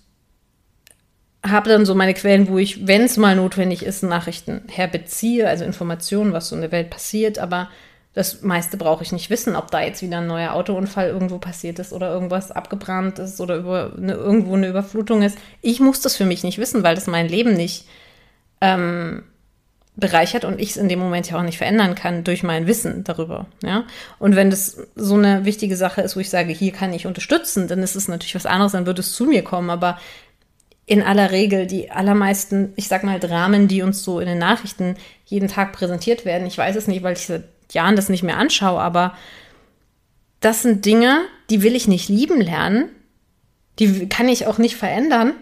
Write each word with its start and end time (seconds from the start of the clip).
habe 1.46 1.70
dann 1.70 1.86
so 1.86 1.94
meine 1.94 2.14
Quellen, 2.14 2.48
wo 2.48 2.58
ich, 2.58 2.88
wenn 2.88 3.04
es 3.04 3.18
mal 3.18 3.36
notwendig 3.36 3.84
ist, 3.84 4.02
Nachrichten 4.02 4.64
herbeziehe, 4.68 5.48
also 5.48 5.64
Informationen, 5.64 6.34
was 6.34 6.50
so 6.50 6.56
in 6.56 6.62
der 6.62 6.72
Welt 6.72 6.90
passiert, 6.90 7.38
aber 7.38 7.70
das 8.16 8.42
meiste 8.42 8.78
brauche 8.78 9.04
ich 9.04 9.12
nicht 9.12 9.30
wissen, 9.30 9.58
ob 9.58 9.70
da 9.70 9.82
jetzt 9.82 10.02
wieder 10.02 10.20
ein 10.20 10.28
neuer 10.28 10.54
Autounfall 10.54 11.10
irgendwo 11.10 11.38
passiert 11.38 11.80
ist 11.80 11.92
oder 11.92 12.10
irgendwas 12.10 12.50
abgebrannt 12.50 13.20
ist 13.20 13.42
oder 13.42 13.58
über 13.58 13.92
eine, 13.98 14.14
irgendwo 14.14 14.56
eine 14.56 14.70
Überflutung 14.70 15.22
ist. 15.22 15.38
Ich 15.62 15.82
muss 15.82 16.00
das 16.00 16.16
für 16.16 16.26
mich 16.26 16.44
nicht 16.44 16.58
wissen, 16.58 16.82
weil 16.82 16.96
das 16.96 17.08
mein 17.08 17.28
Leben 17.28 17.54
nicht 17.54 17.86
ähm, 18.62 19.24
bereichert 19.98 20.46
und 20.46 20.62
ich 20.62 20.72
es 20.72 20.78
in 20.78 20.88
dem 20.88 21.00
Moment 21.00 21.30
ja 21.30 21.38
auch 21.38 21.44
nicht 21.44 21.58
verändern 21.58 21.94
kann 21.94 22.24
durch 22.24 22.42
mein 22.42 22.68
Wissen 22.68 23.04
darüber. 23.04 23.48
Ja? 23.62 23.84
Und 24.18 24.38
wenn 24.38 24.50
das 24.50 24.78
so 24.96 25.16
eine 25.16 25.44
wichtige 25.44 25.76
Sache 25.76 26.02
ist, 26.02 26.16
wo 26.16 26.22
ich 26.22 26.30
sage, 26.30 26.54
hier 26.54 26.72
kann 26.72 26.94
ich 26.94 27.08
unterstützen, 27.08 27.68
dann 27.68 27.80
ist 27.80 27.98
es 27.98 28.08
natürlich 28.08 28.36
was 28.36 28.46
anderes, 28.46 28.72
dann 28.72 28.86
würde 28.86 29.02
es 29.02 29.14
zu 29.14 29.26
mir 29.26 29.44
kommen. 29.44 29.70
Aber 29.70 30.00
in 30.86 31.02
aller 31.02 31.32
Regel 31.32 31.68
die 31.68 31.92
allermeisten, 31.92 32.72
ich 32.78 32.88
sag 32.88 33.04
mal, 33.04 33.20
Dramen, 33.20 33.68
die 33.68 33.82
uns 33.82 34.04
so 34.04 34.22
in 34.22 34.28
den 34.28 34.38
Nachrichten 34.38 34.96
jeden 35.26 35.50
Tag 35.50 35.74
präsentiert 35.74 36.24
werden, 36.24 36.48
ich 36.48 36.58
weiß 36.58 36.78
es 36.78 36.88
nicht, 36.88 37.04
weil 37.04 37.18
ich 37.18 37.28
Jahren 37.72 37.96
das 37.96 38.10
nicht 38.10 38.24
mehr 38.24 38.38
anschaue, 38.38 38.80
aber 38.80 39.16
das 40.40 40.62
sind 40.62 40.86
Dinge, 40.86 41.22
die 41.50 41.64
will 41.64 41.76
ich 41.76 41.88
nicht 41.88 42.10
lieben 42.10 42.42
lernen, 42.42 42.90
die 43.80 44.08
kann 44.08 44.30
ich 44.30 44.48
auch 44.48 44.58
nicht 44.58 44.76
verändern, 44.76 45.34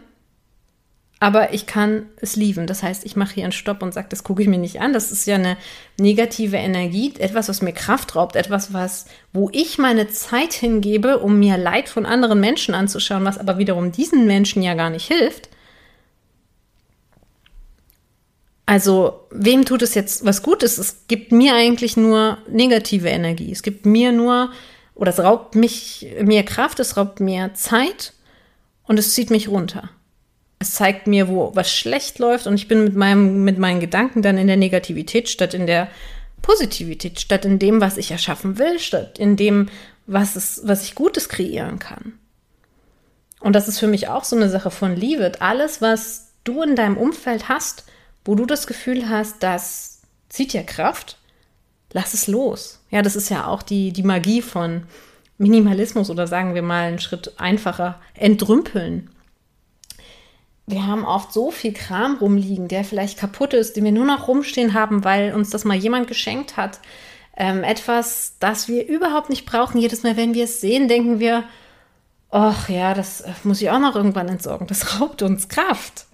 aber 1.24 1.54
ich 1.54 1.68
kann 1.68 2.08
es 2.18 2.36
lieben. 2.36 2.68
Das 2.68 2.84
heißt, 2.84 3.06
ich 3.06 3.16
mache 3.16 3.36
hier 3.36 3.44
einen 3.44 3.54
Stopp 3.54 3.82
und 3.82 3.94
sage, 3.94 4.08
das 4.10 4.26
gucke 4.26 4.42
ich 4.42 4.50
mir 4.50 4.58
nicht 4.58 4.82
an. 4.82 4.92
Das 4.92 5.10
ist 5.10 5.26
ja 5.26 5.36
eine 5.36 5.56
negative 5.98 6.58
Energie, 6.58 7.14
etwas, 7.18 7.48
was 7.48 7.62
mir 7.62 7.72
Kraft 7.72 8.18
raubt, 8.18 8.36
etwas, 8.36 8.74
was, 8.74 9.06
wo 9.32 9.50
ich 9.54 9.78
meine 9.78 10.10
Zeit 10.10 10.52
hingebe, 10.52 11.20
um 11.20 11.40
mir 11.40 11.58
Leid 11.58 11.88
von 11.88 12.06
anderen 12.06 12.42
Menschen 12.42 12.76
anzuschauen, 12.76 13.24
was 13.24 13.38
aber 13.38 13.58
wiederum 13.58 13.94
diesen 13.94 14.28
Menschen 14.28 14.64
ja 14.64 14.74
gar 14.74 14.90
nicht 14.90 15.08
hilft. 15.08 15.48
Also, 18.74 19.28
wem 19.30 19.66
tut 19.66 19.84
es 19.84 19.94
jetzt 19.94 20.26
was 20.26 20.42
Gutes? 20.42 20.80
Es 20.80 21.06
gibt 21.08 21.32
mir 21.32 21.54
eigentlich 21.54 21.96
nur 21.96 22.40
negative 22.50 23.08
Energie. 23.08 23.52
Es 23.52 23.62
gibt 23.62 23.86
mir 23.86 24.12
nur, 24.12 24.50
oder 24.96 25.12
es 25.12 25.20
raubt 25.20 25.54
mich, 25.54 26.08
mir 26.24 26.42
Kraft, 26.42 26.80
es 26.80 26.98
raubt 26.98 27.20
mir 27.20 27.54
Zeit 27.54 28.14
und 28.88 28.98
es 28.98 29.14
zieht 29.14 29.30
mich 29.30 29.48
runter. 29.48 29.92
Es 30.58 30.74
zeigt 30.74 31.06
mir, 31.06 31.28
wo 31.28 31.52
was 31.54 31.72
schlecht 31.72 32.18
läuft 32.18 32.48
und 32.48 32.56
ich 32.56 32.68
bin 32.68 32.84
mit 32.84 32.96
meinem, 32.96 33.44
mit 33.44 33.60
meinen 33.60 33.80
Gedanken 33.80 34.24
dann 34.24 34.40
in 34.40 34.48
der 34.48 34.58
Negativität 34.58 35.30
statt 35.30 35.54
in 35.54 35.68
der 35.68 35.88
Positivität, 36.42 37.20
statt 37.20 37.46
in 37.46 37.60
dem, 37.60 37.80
was 37.80 37.98
ich 37.98 38.10
erschaffen 38.10 38.58
will, 38.58 38.80
statt 38.80 39.20
in 39.20 39.36
dem, 39.36 39.70
was 40.08 40.36
es, 40.36 40.62
was 40.64 40.84
ich 40.84 40.96
Gutes 40.96 41.30
kreieren 41.30 41.78
kann. 41.78 42.14
Und 43.40 43.54
das 43.54 43.68
ist 43.68 43.78
für 43.78 43.88
mich 43.88 44.08
auch 44.08 44.24
so 44.24 44.36
eine 44.36 44.50
Sache 44.50 44.72
von 44.72 44.96
Liebe. 44.96 45.32
Alles, 45.42 45.80
was 45.80 46.32
du 46.44 46.64
in 46.64 46.76
deinem 46.76 46.98
Umfeld 46.98 47.50
hast, 47.50 47.84
wo 48.26 48.36
du 48.36 48.46
das 48.46 48.68
Gefühl 48.68 49.10
hast, 49.10 49.44
das 49.44 50.02
zieht 50.30 50.54
dir 50.54 50.64
Kraft, 50.64 51.18
lass 51.92 52.14
es 52.14 52.28
los. 52.28 52.82
Ja, 52.90 53.02
das 53.02 53.16
ist 53.16 53.30
ja 53.30 53.48
auch 53.48 53.62
die, 53.62 53.92
die 53.92 54.04
Magie 54.04 54.42
von 54.42 54.84
Minimalismus 55.38 56.10
oder 56.10 56.28
sagen 56.28 56.56
wir 56.56 56.62
mal 56.62 56.88
einen 56.88 57.00
Schritt 57.00 57.34
einfacher, 57.40 58.00
entrümpeln. 58.16 59.10
Wir 60.66 60.88
haben 60.88 61.04
oft 61.04 61.34
so 61.34 61.52
viel 61.52 61.74
Kram 61.74 62.18
rumliegen, 62.18 62.70
der 62.70 62.86
vielleicht 62.86 63.20
kaputt 63.20 63.54
ist, 63.54 63.76
den 63.76 63.84
wir 63.84 63.92
nur 63.92 64.06
noch 64.06 64.28
rumstehen 64.28 64.74
haben, 64.74 65.04
weil 65.04 65.34
uns 65.34 65.50
das 65.50 65.66
mal 65.66 65.76
jemand 65.76 66.08
geschenkt 66.08 66.56
hat. 66.56 66.80
Ähm, 67.36 67.64
etwas, 67.64 68.36
das 68.40 68.68
wir 68.68 68.88
überhaupt 68.88 69.30
nicht 69.30 69.46
brauchen. 69.46 69.80
Jedes 69.80 70.04
Mal, 70.04 70.16
wenn 70.16 70.34
wir 70.34 70.46
es 70.46 70.62
sehen, 70.62 70.88
denken 70.88 71.20
wir, 71.20 71.44
ach 72.30 72.70
ja, 72.70 72.94
das 72.94 73.24
muss 73.44 73.62
ich 73.62 73.70
auch 73.72 73.80
noch 73.80 73.96
irgendwann 73.96 74.30
entsorgen. 74.30 74.68
Das 74.68 75.02
raubt 75.02 75.22
uns 75.22 75.50
Kraft. 75.50 76.06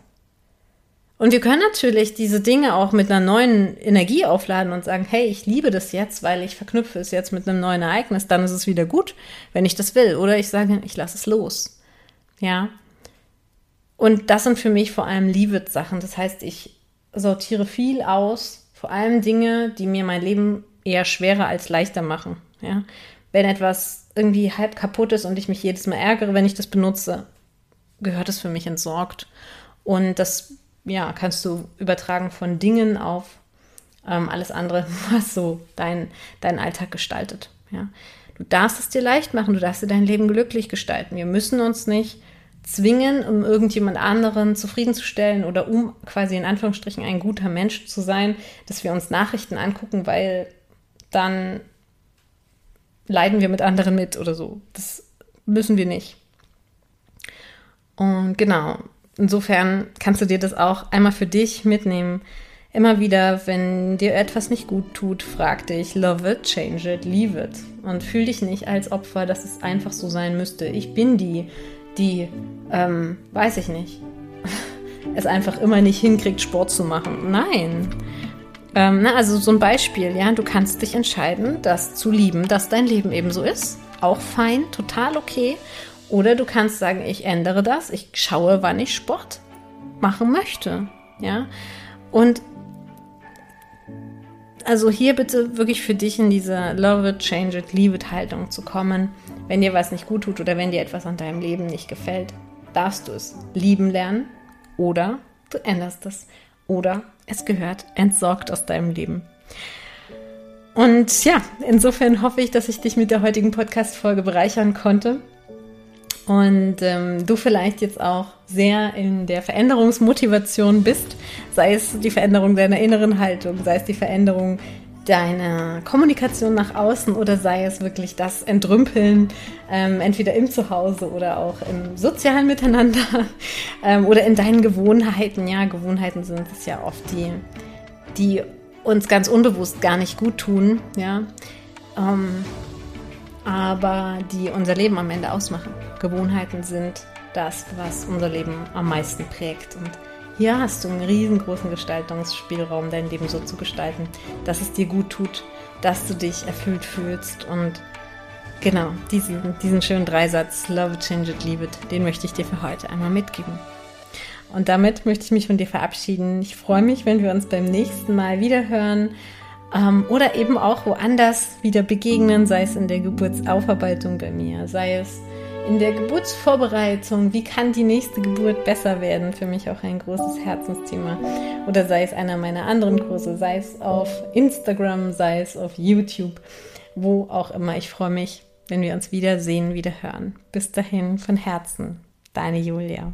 Und 1.20 1.34
wir 1.34 1.42
können 1.42 1.62
natürlich 1.62 2.14
diese 2.14 2.40
Dinge 2.40 2.76
auch 2.76 2.94
mit 2.94 3.12
einer 3.12 3.20
neuen 3.20 3.78
Energie 3.78 4.24
aufladen 4.24 4.72
und 4.72 4.86
sagen, 4.86 5.06
hey, 5.08 5.26
ich 5.26 5.46
liebe 5.46 5.70
das 5.70 5.92
jetzt, 5.92 6.24
weil 6.24 6.42
ich 6.44 6.56
verknüpfe 6.56 6.98
es 6.98 7.12
jetzt 7.12 7.34
mit 7.34 7.48
einem 7.48 7.60
neuen 7.60 7.82
Ereignis, 7.82 8.28
dann 8.28 8.46
ist 8.46 8.52
es 8.52 8.68
wieder 8.68 8.86
gut, 8.86 9.16
wenn 9.52 9.66
ich 9.66 9.76
das 9.76 9.96
will. 9.96 10.16
Oder 10.16 10.38
ich 10.38 10.48
sage, 10.48 10.82
ich 10.86 10.96
lasse 10.96 11.18
es 11.18 11.26
los. 11.26 11.82
Ja. 12.40 12.70
Und 13.98 14.30
das 14.30 14.46
sind 14.46 14.58
für 14.58 14.70
mich 14.70 14.94
vor 14.94 15.08
allem 15.08 15.28
Liebe-Sachen. 15.28 16.00
Das 16.00 16.16
heißt, 16.16 16.42
ich 16.42 16.80
sortiere 17.12 17.66
viel 17.66 18.02
aus, 18.02 18.70
vor 18.74 18.90
allem 18.90 19.22
Dinge, 19.22 19.72
die 19.78 19.88
mir 19.88 20.06
mein 20.06 20.22
Leben 20.22 20.64
eher 20.86 21.04
schwerer 21.04 21.48
als 21.48 21.68
leichter 21.68 22.02
machen. 22.02 22.38
Ja. 22.62 22.86
Wenn 23.34 23.46
etwas 23.46 24.08
irgendwie 24.16 24.54
halb 24.54 24.78
kaputt 24.78 25.12
ist 25.12 25.26
und 25.26 25.38
ich 25.38 25.50
mich 25.50 25.62
jedes 25.64 25.86
Mal 25.86 25.98
ärgere, 25.98 26.34
wenn 26.34 26.46
ich 26.46 26.54
das 26.54 26.68
benutze, 26.68 27.28
gehört 28.00 28.30
es 28.30 28.40
für 28.40 28.48
mich 28.48 28.68
entsorgt. 28.68 29.28
Und 29.84 30.18
das 30.18 30.54
ja, 30.90 31.14
kannst 31.14 31.44
du 31.46 31.68
übertragen 31.78 32.32
von 32.32 32.60
Dingen 32.60 32.98
auf 32.98 33.40
ähm, 34.08 34.30
alles 34.30 34.52
andere, 34.52 34.86
was 35.12 35.34
so 35.34 35.62
dein, 35.76 36.10
Alltag 36.42 36.92
gestaltet. 36.92 37.50
Ja. 37.72 37.88
Du 38.38 38.44
darfst 38.46 38.80
es 38.80 38.90
dir 38.90 39.02
leicht 39.02 39.34
machen, 39.34 39.54
du 39.54 39.60
darfst 39.60 39.82
dir 39.82 39.88
dein 39.88 40.06
Leben 40.06 40.28
glücklich 40.28 40.70
gestalten. 40.70 41.16
Wir 41.16 41.26
müssen 41.26 41.60
uns 41.60 41.88
nicht 41.88 42.22
zwingen, 42.64 43.24
um 43.24 43.44
irgendjemand 43.44 43.98
anderen 43.98 44.56
zufriedenzustellen 44.56 45.44
oder 45.44 45.68
um 45.68 45.96
quasi 46.06 46.38
in 46.38 46.46
Anführungsstrichen 46.46 47.04
ein 47.04 47.20
guter 47.20 47.50
Mensch 47.50 47.86
zu 47.88 48.02
sein, 48.02 48.36
dass 48.68 48.84
wir 48.84 48.92
uns 48.92 49.10
Nachrichten 49.10 49.58
angucken, 49.58 50.06
weil 50.08 50.48
dann 51.12 51.62
leiden 53.08 53.42
wir 53.42 53.50
mit 53.50 53.62
anderen 53.62 53.96
mit 53.96 54.18
oder 54.18 54.36
so. 54.36 54.62
Das 54.74 55.04
müssen 55.46 55.78
wir 55.78 55.86
nicht. 55.86 56.16
Und 57.96 58.38
genau, 58.38 58.80
insofern 59.20 59.88
kannst 60.00 60.22
du 60.22 60.26
dir 60.26 60.40
das 60.40 60.54
auch 60.54 60.92
einmal 60.92 61.12
für 61.12 61.28
dich 61.28 61.66
mitnehmen. 61.66 62.22
Immer 62.72 63.00
wieder, 63.00 63.42
wenn 63.46 63.98
dir 63.98 64.16
etwas 64.16 64.50
nicht 64.50 64.68
gut 64.68 64.94
tut, 64.94 65.24
frag 65.24 65.68
dich, 65.68 65.96
love 65.96 66.30
it, 66.30 66.44
change 66.44 66.94
it, 66.94 67.04
leave 67.04 67.40
it. 67.40 67.58
Und 67.84 68.04
fühl 68.04 68.26
dich 68.26 68.42
nicht 68.42 68.68
als 68.68 68.92
Opfer, 68.92 69.26
dass 69.26 69.44
es 69.44 69.64
einfach 69.64 69.92
so 69.92 70.08
sein 70.08 70.38
müsste. 70.38 70.68
Ich 70.68 70.94
bin 70.94 71.18
die, 71.18 71.48
die, 71.98 72.28
ähm, 72.72 73.18
weiß 73.32 73.58
ich 73.58 73.70
nicht, 73.70 74.02
es 75.16 75.26
einfach 75.26 75.60
immer 75.60 75.82
nicht 75.82 76.00
hinkriegt, 76.00 76.42
Sport 76.42 76.70
zu 76.70 76.84
machen. 76.84 77.32
Nein. 77.32 77.90
Ähm, 78.76 79.02
na, 79.02 79.16
also 79.16 79.38
so 79.38 79.52
ein 79.52 79.60
Beispiel, 79.60 80.16
ja, 80.16 80.32
du 80.32 80.44
kannst 80.44 80.84
dich 80.84 80.94
entscheiden, 80.94 81.58
das 81.64 81.96
zu 81.96 82.12
lieben, 82.12 82.48
dass 82.48 82.70
dein 82.70 82.86
Leben 82.86 83.12
eben 83.12 83.32
so 83.32 83.42
ist. 83.42 83.80
Auch 84.00 84.20
fein, 84.22 84.66
total 84.72 85.18
okay. 85.18 85.58
Oder 86.10 86.36
du 86.36 86.46
kannst 86.46 86.80
sagen, 86.80 87.04
ich 87.06 87.26
ändere 87.26 87.64
das, 87.64 87.90
ich 87.92 88.10
schaue, 88.14 88.64
wann 88.64 88.80
ich 88.80 88.96
Sport 88.96 89.40
machen 90.02 90.32
möchte. 90.32 90.88
Ja. 91.20 91.48
Und 92.12 92.42
also 94.66 94.90
hier 94.90 95.16
bitte 95.16 95.58
wirklich 95.58 95.82
für 95.82 95.96
dich 95.96 96.20
in 96.20 96.30
diese 96.30 96.74
Love 96.74 97.10
it, 97.10 97.20
change 97.20 97.58
it, 97.58 97.74
leave 97.74 97.96
it 97.96 98.12
Haltung 98.12 98.52
zu 98.52 98.62
kommen. 98.62 99.10
Wenn 99.48 99.62
dir 99.62 99.74
was 99.74 99.92
nicht 99.92 100.08
gut 100.08 100.24
tut 100.24 100.40
oder 100.40 100.58
wenn 100.58 100.72
dir 100.72 100.82
etwas 100.82 101.06
an 101.06 101.18
deinem 101.18 101.42
Leben 101.42 101.66
nicht 101.66 101.88
gefällt, 101.88 102.34
darfst 102.74 103.08
du 103.08 103.12
es 103.14 103.36
lieben 103.54 103.90
lernen 103.90 104.26
oder 104.78 105.20
du 105.50 105.58
änderst 105.64 106.06
es 106.06 106.28
oder 106.68 107.04
es 107.26 107.46
gehört 107.46 107.86
entsorgt 107.96 108.52
aus 108.52 108.66
deinem 108.66 108.92
Leben. 108.92 109.24
Und 110.76 111.26
ja, 111.26 111.42
insofern 111.68 112.22
hoffe 112.22 112.42
ich, 112.42 112.52
dass 112.52 112.70
ich 112.70 112.80
dich 112.80 112.96
mit 112.96 113.12
der 113.12 113.22
heutigen 113.22 113.52
Podcast-Folge 113.52 114.22
bereichern 114.22 114.74
konnte 114.74 115.20
und 116.30 116.76
ähm, 116.82 117.26
du 117.26 117.36
vielleicht 117.36 117.82
jetzt 117.82 118.00
auch 118.00 118.28
sehr 118.46 118.94
in 118.94 119.26
der 119.26 119.42
Veränderungsmotivation 119.42 120.84
bist, 120.84 121.16
sei 121.54 121.74
es 121.74 122.00
die 122.00 122.12
Veränderung 122.12 122.56
deiner 122.56 122.80
inneren 122.80 123.18
Haltung, 123.18 123.58
sei 123.64 123.78
es 123.78 123.86
die 123.86 123.96
Veränderung 123.96 124.60
deiner 125.06 125.82
Kommunikation 125.82 126.54
nach 126.54 126.76
außen 126.76 127.16
oder 127.16 127.36
sei 127.38 127.66
es 127.66 127.82
wirklich 127.82 128.16
das 128.16 128.44
Entrümpeln, 128.44 129.30
ähm, 129.72 130.02
entweder 130.02 130.36
im 130.36 130.52
Zuhause 130.52 131.12
oder 131.12 131.40
auch 131.40 131.56
im 131.68 131.98
sozialen 131.98 132.46
Miteinander 132.46 133.26
ähm, 133.84 134.06
oder 134.06 134.24
in 134.24 134.36
deinen 134.36 134.62
Gewohnheiten. 134.62 135.48
Ja, 135.48 135.66
Gewohnheiten 135.66 136.24
sind 136.24 136.46
es 136.56 136.68
ja 136.68 136.84
oft 136.84 137.02
die, 137.12 137.32
die 138.20 138.44
uns 138.84 139.08
ganz 139.08 139.28
unbewusst 139.28 139.82
gar 139.82 139.98
nicht 139.98 140.20
gut 140.20 140.38
tun, 140.38 140.80
ja, 140.96 141.24
ähm, 141.98 142.46
aber 143.50 144.20
die 144.32 144.52
unser 144.52 144.76
Leben 144.76 145.00
am 145.00 145.10
Ende 145.10 145.32
ausmachen. 145.32 145.74
Gewohnheiten 146.00 146.62
sind 146.62 147.08
das, 147.34 147.66
was 147.78 148.06
unser 148.06 148.30
Leben 148.30 148.54
am 148.76 148.88
meisten 148.88 149.26
prägt 149.26 149.76
und 149.76 149.90
hier 150.38 150.60
hast 150.60 150.84
du 150.84 150.88
einen 150.88 151.02
riesengroßen 151.02 151.70
Gestaltungsspielraum, 151.72 152.92
dein 152.92 153.10
Leben 153.10 153.28
so 153.28 153.40
zu 153.40 153.56
gestalten, 153.56 154.08
dass 154.46 154.62
es 154.62 154.72
dir 154.72 154.86
gut 154.86 155.10
tut, 155.10 155.44
dass 155.82 156.08
du 156.08 156.14
dich 156.14 156.46
erfüllt 156.46 156.86
fühlst 156.86 157.46
und 157.46 157.74
genau, 158.62 158.92
diesen, 159.12 159.56
diesen 159.64 159.82
schönen 159.82 160.06
Dreisatz, 160.06 160.70
Love 160.70 161.00
change 161.00 161.32
it, 161.32 161.44
leave 161.44 161.64
it, 161.64 161.92
den 161.92 162.04
möchte 162.04 162.28
ich 162.28 162.34
dir 162.34 162.46
für 162.46 162.62
heute 162.62 162.90
einmal 162.92 163.10
mitgeben. 163.10 163.58
Und 164.54 164.70
damit 164.70 165.06
möchte 165.08 165.26
ich 165.26 165.32
mich 165.32 165.48
von 165.48 165.58
dir 165.58 165.68
verabschieden. 165.68 166.42
Ich 166.42 166.56
freue 166.56 166.82
mich, 166.82 167.06
wenn 167.06 167.22
wir 167.22 167.32
uns 167.32 167.48
beim 167.48 167.66
nächsten 167.66 168.16
Mal 168.16 168.40
wieder 168.40 168.68
hören 168.68 169.12
ähm, 169.76 170.06
oder 170.10 170.36
eben 170.36 170.58
auch 170.58 170.86
woanders 170.86 171.58
wieder 171.62 171.84
begegnen, 171.84 172.48
sei 172.48 172.64
es 172.64 172.76
in 172.76 172.88
der 172.88 173.00
Geburtsaufarbeitung 173.00 174.18
bei 174.18 174.32
mir, 174.32 174.68
sei 174.68 174.96
es 174.96 175.20
in 175.68 175.78
der 175.78 175.92
Geburtsvorbereitung, 175.92 177.32
wie 177.32 177.44
kann 177.44 177.74
die 177.74 177.84
nächste 177.84 178.22
Geburt 178.22 178.66
besser 178.66 179.02
werden, 179.02 179.34
für 179.34 179.46
mich 179.46 179.70
auch 179.70 179.84
ein 179.84 180.00
großes 180.00 180.44
Herzensthema. 180.44 181.18
Oder 181.68 181.86
sei 181.86 182.02
es 182.02 182.12
einer 182.12 182.38
meiner 182.38 182.66
anderen 182.66 183.08
Kurse, 183.08 183.38
sei 183.38 183.58
es 183.58 183.80
auf 183.80 184.10
Instagram, 184.34 185.14
sei 185.14 185.42
es 185.42 185.56
auf 185.56 185.78
YouTube, 185.78 186.42
wo 186.96 187.28
auch 187.30 187.52
immer. 187.52 187.78
Ich 187.78 187.90
freue 187.90 188.10
mich, 188.10 188.44
wenn 188.68 188.82
wir 188.82 188.96
uns 188.96 189.12
wiedersehen, 189.12 189.76
wieder 189.76 189.92
hören. 190.02 190.36
Bis 190.52 190.72
dahin 190.72 191.20
von 191.20 191.38
Herzen, 191.38 192.00
deine 192.34 192.60
Julia. 192.60 193.14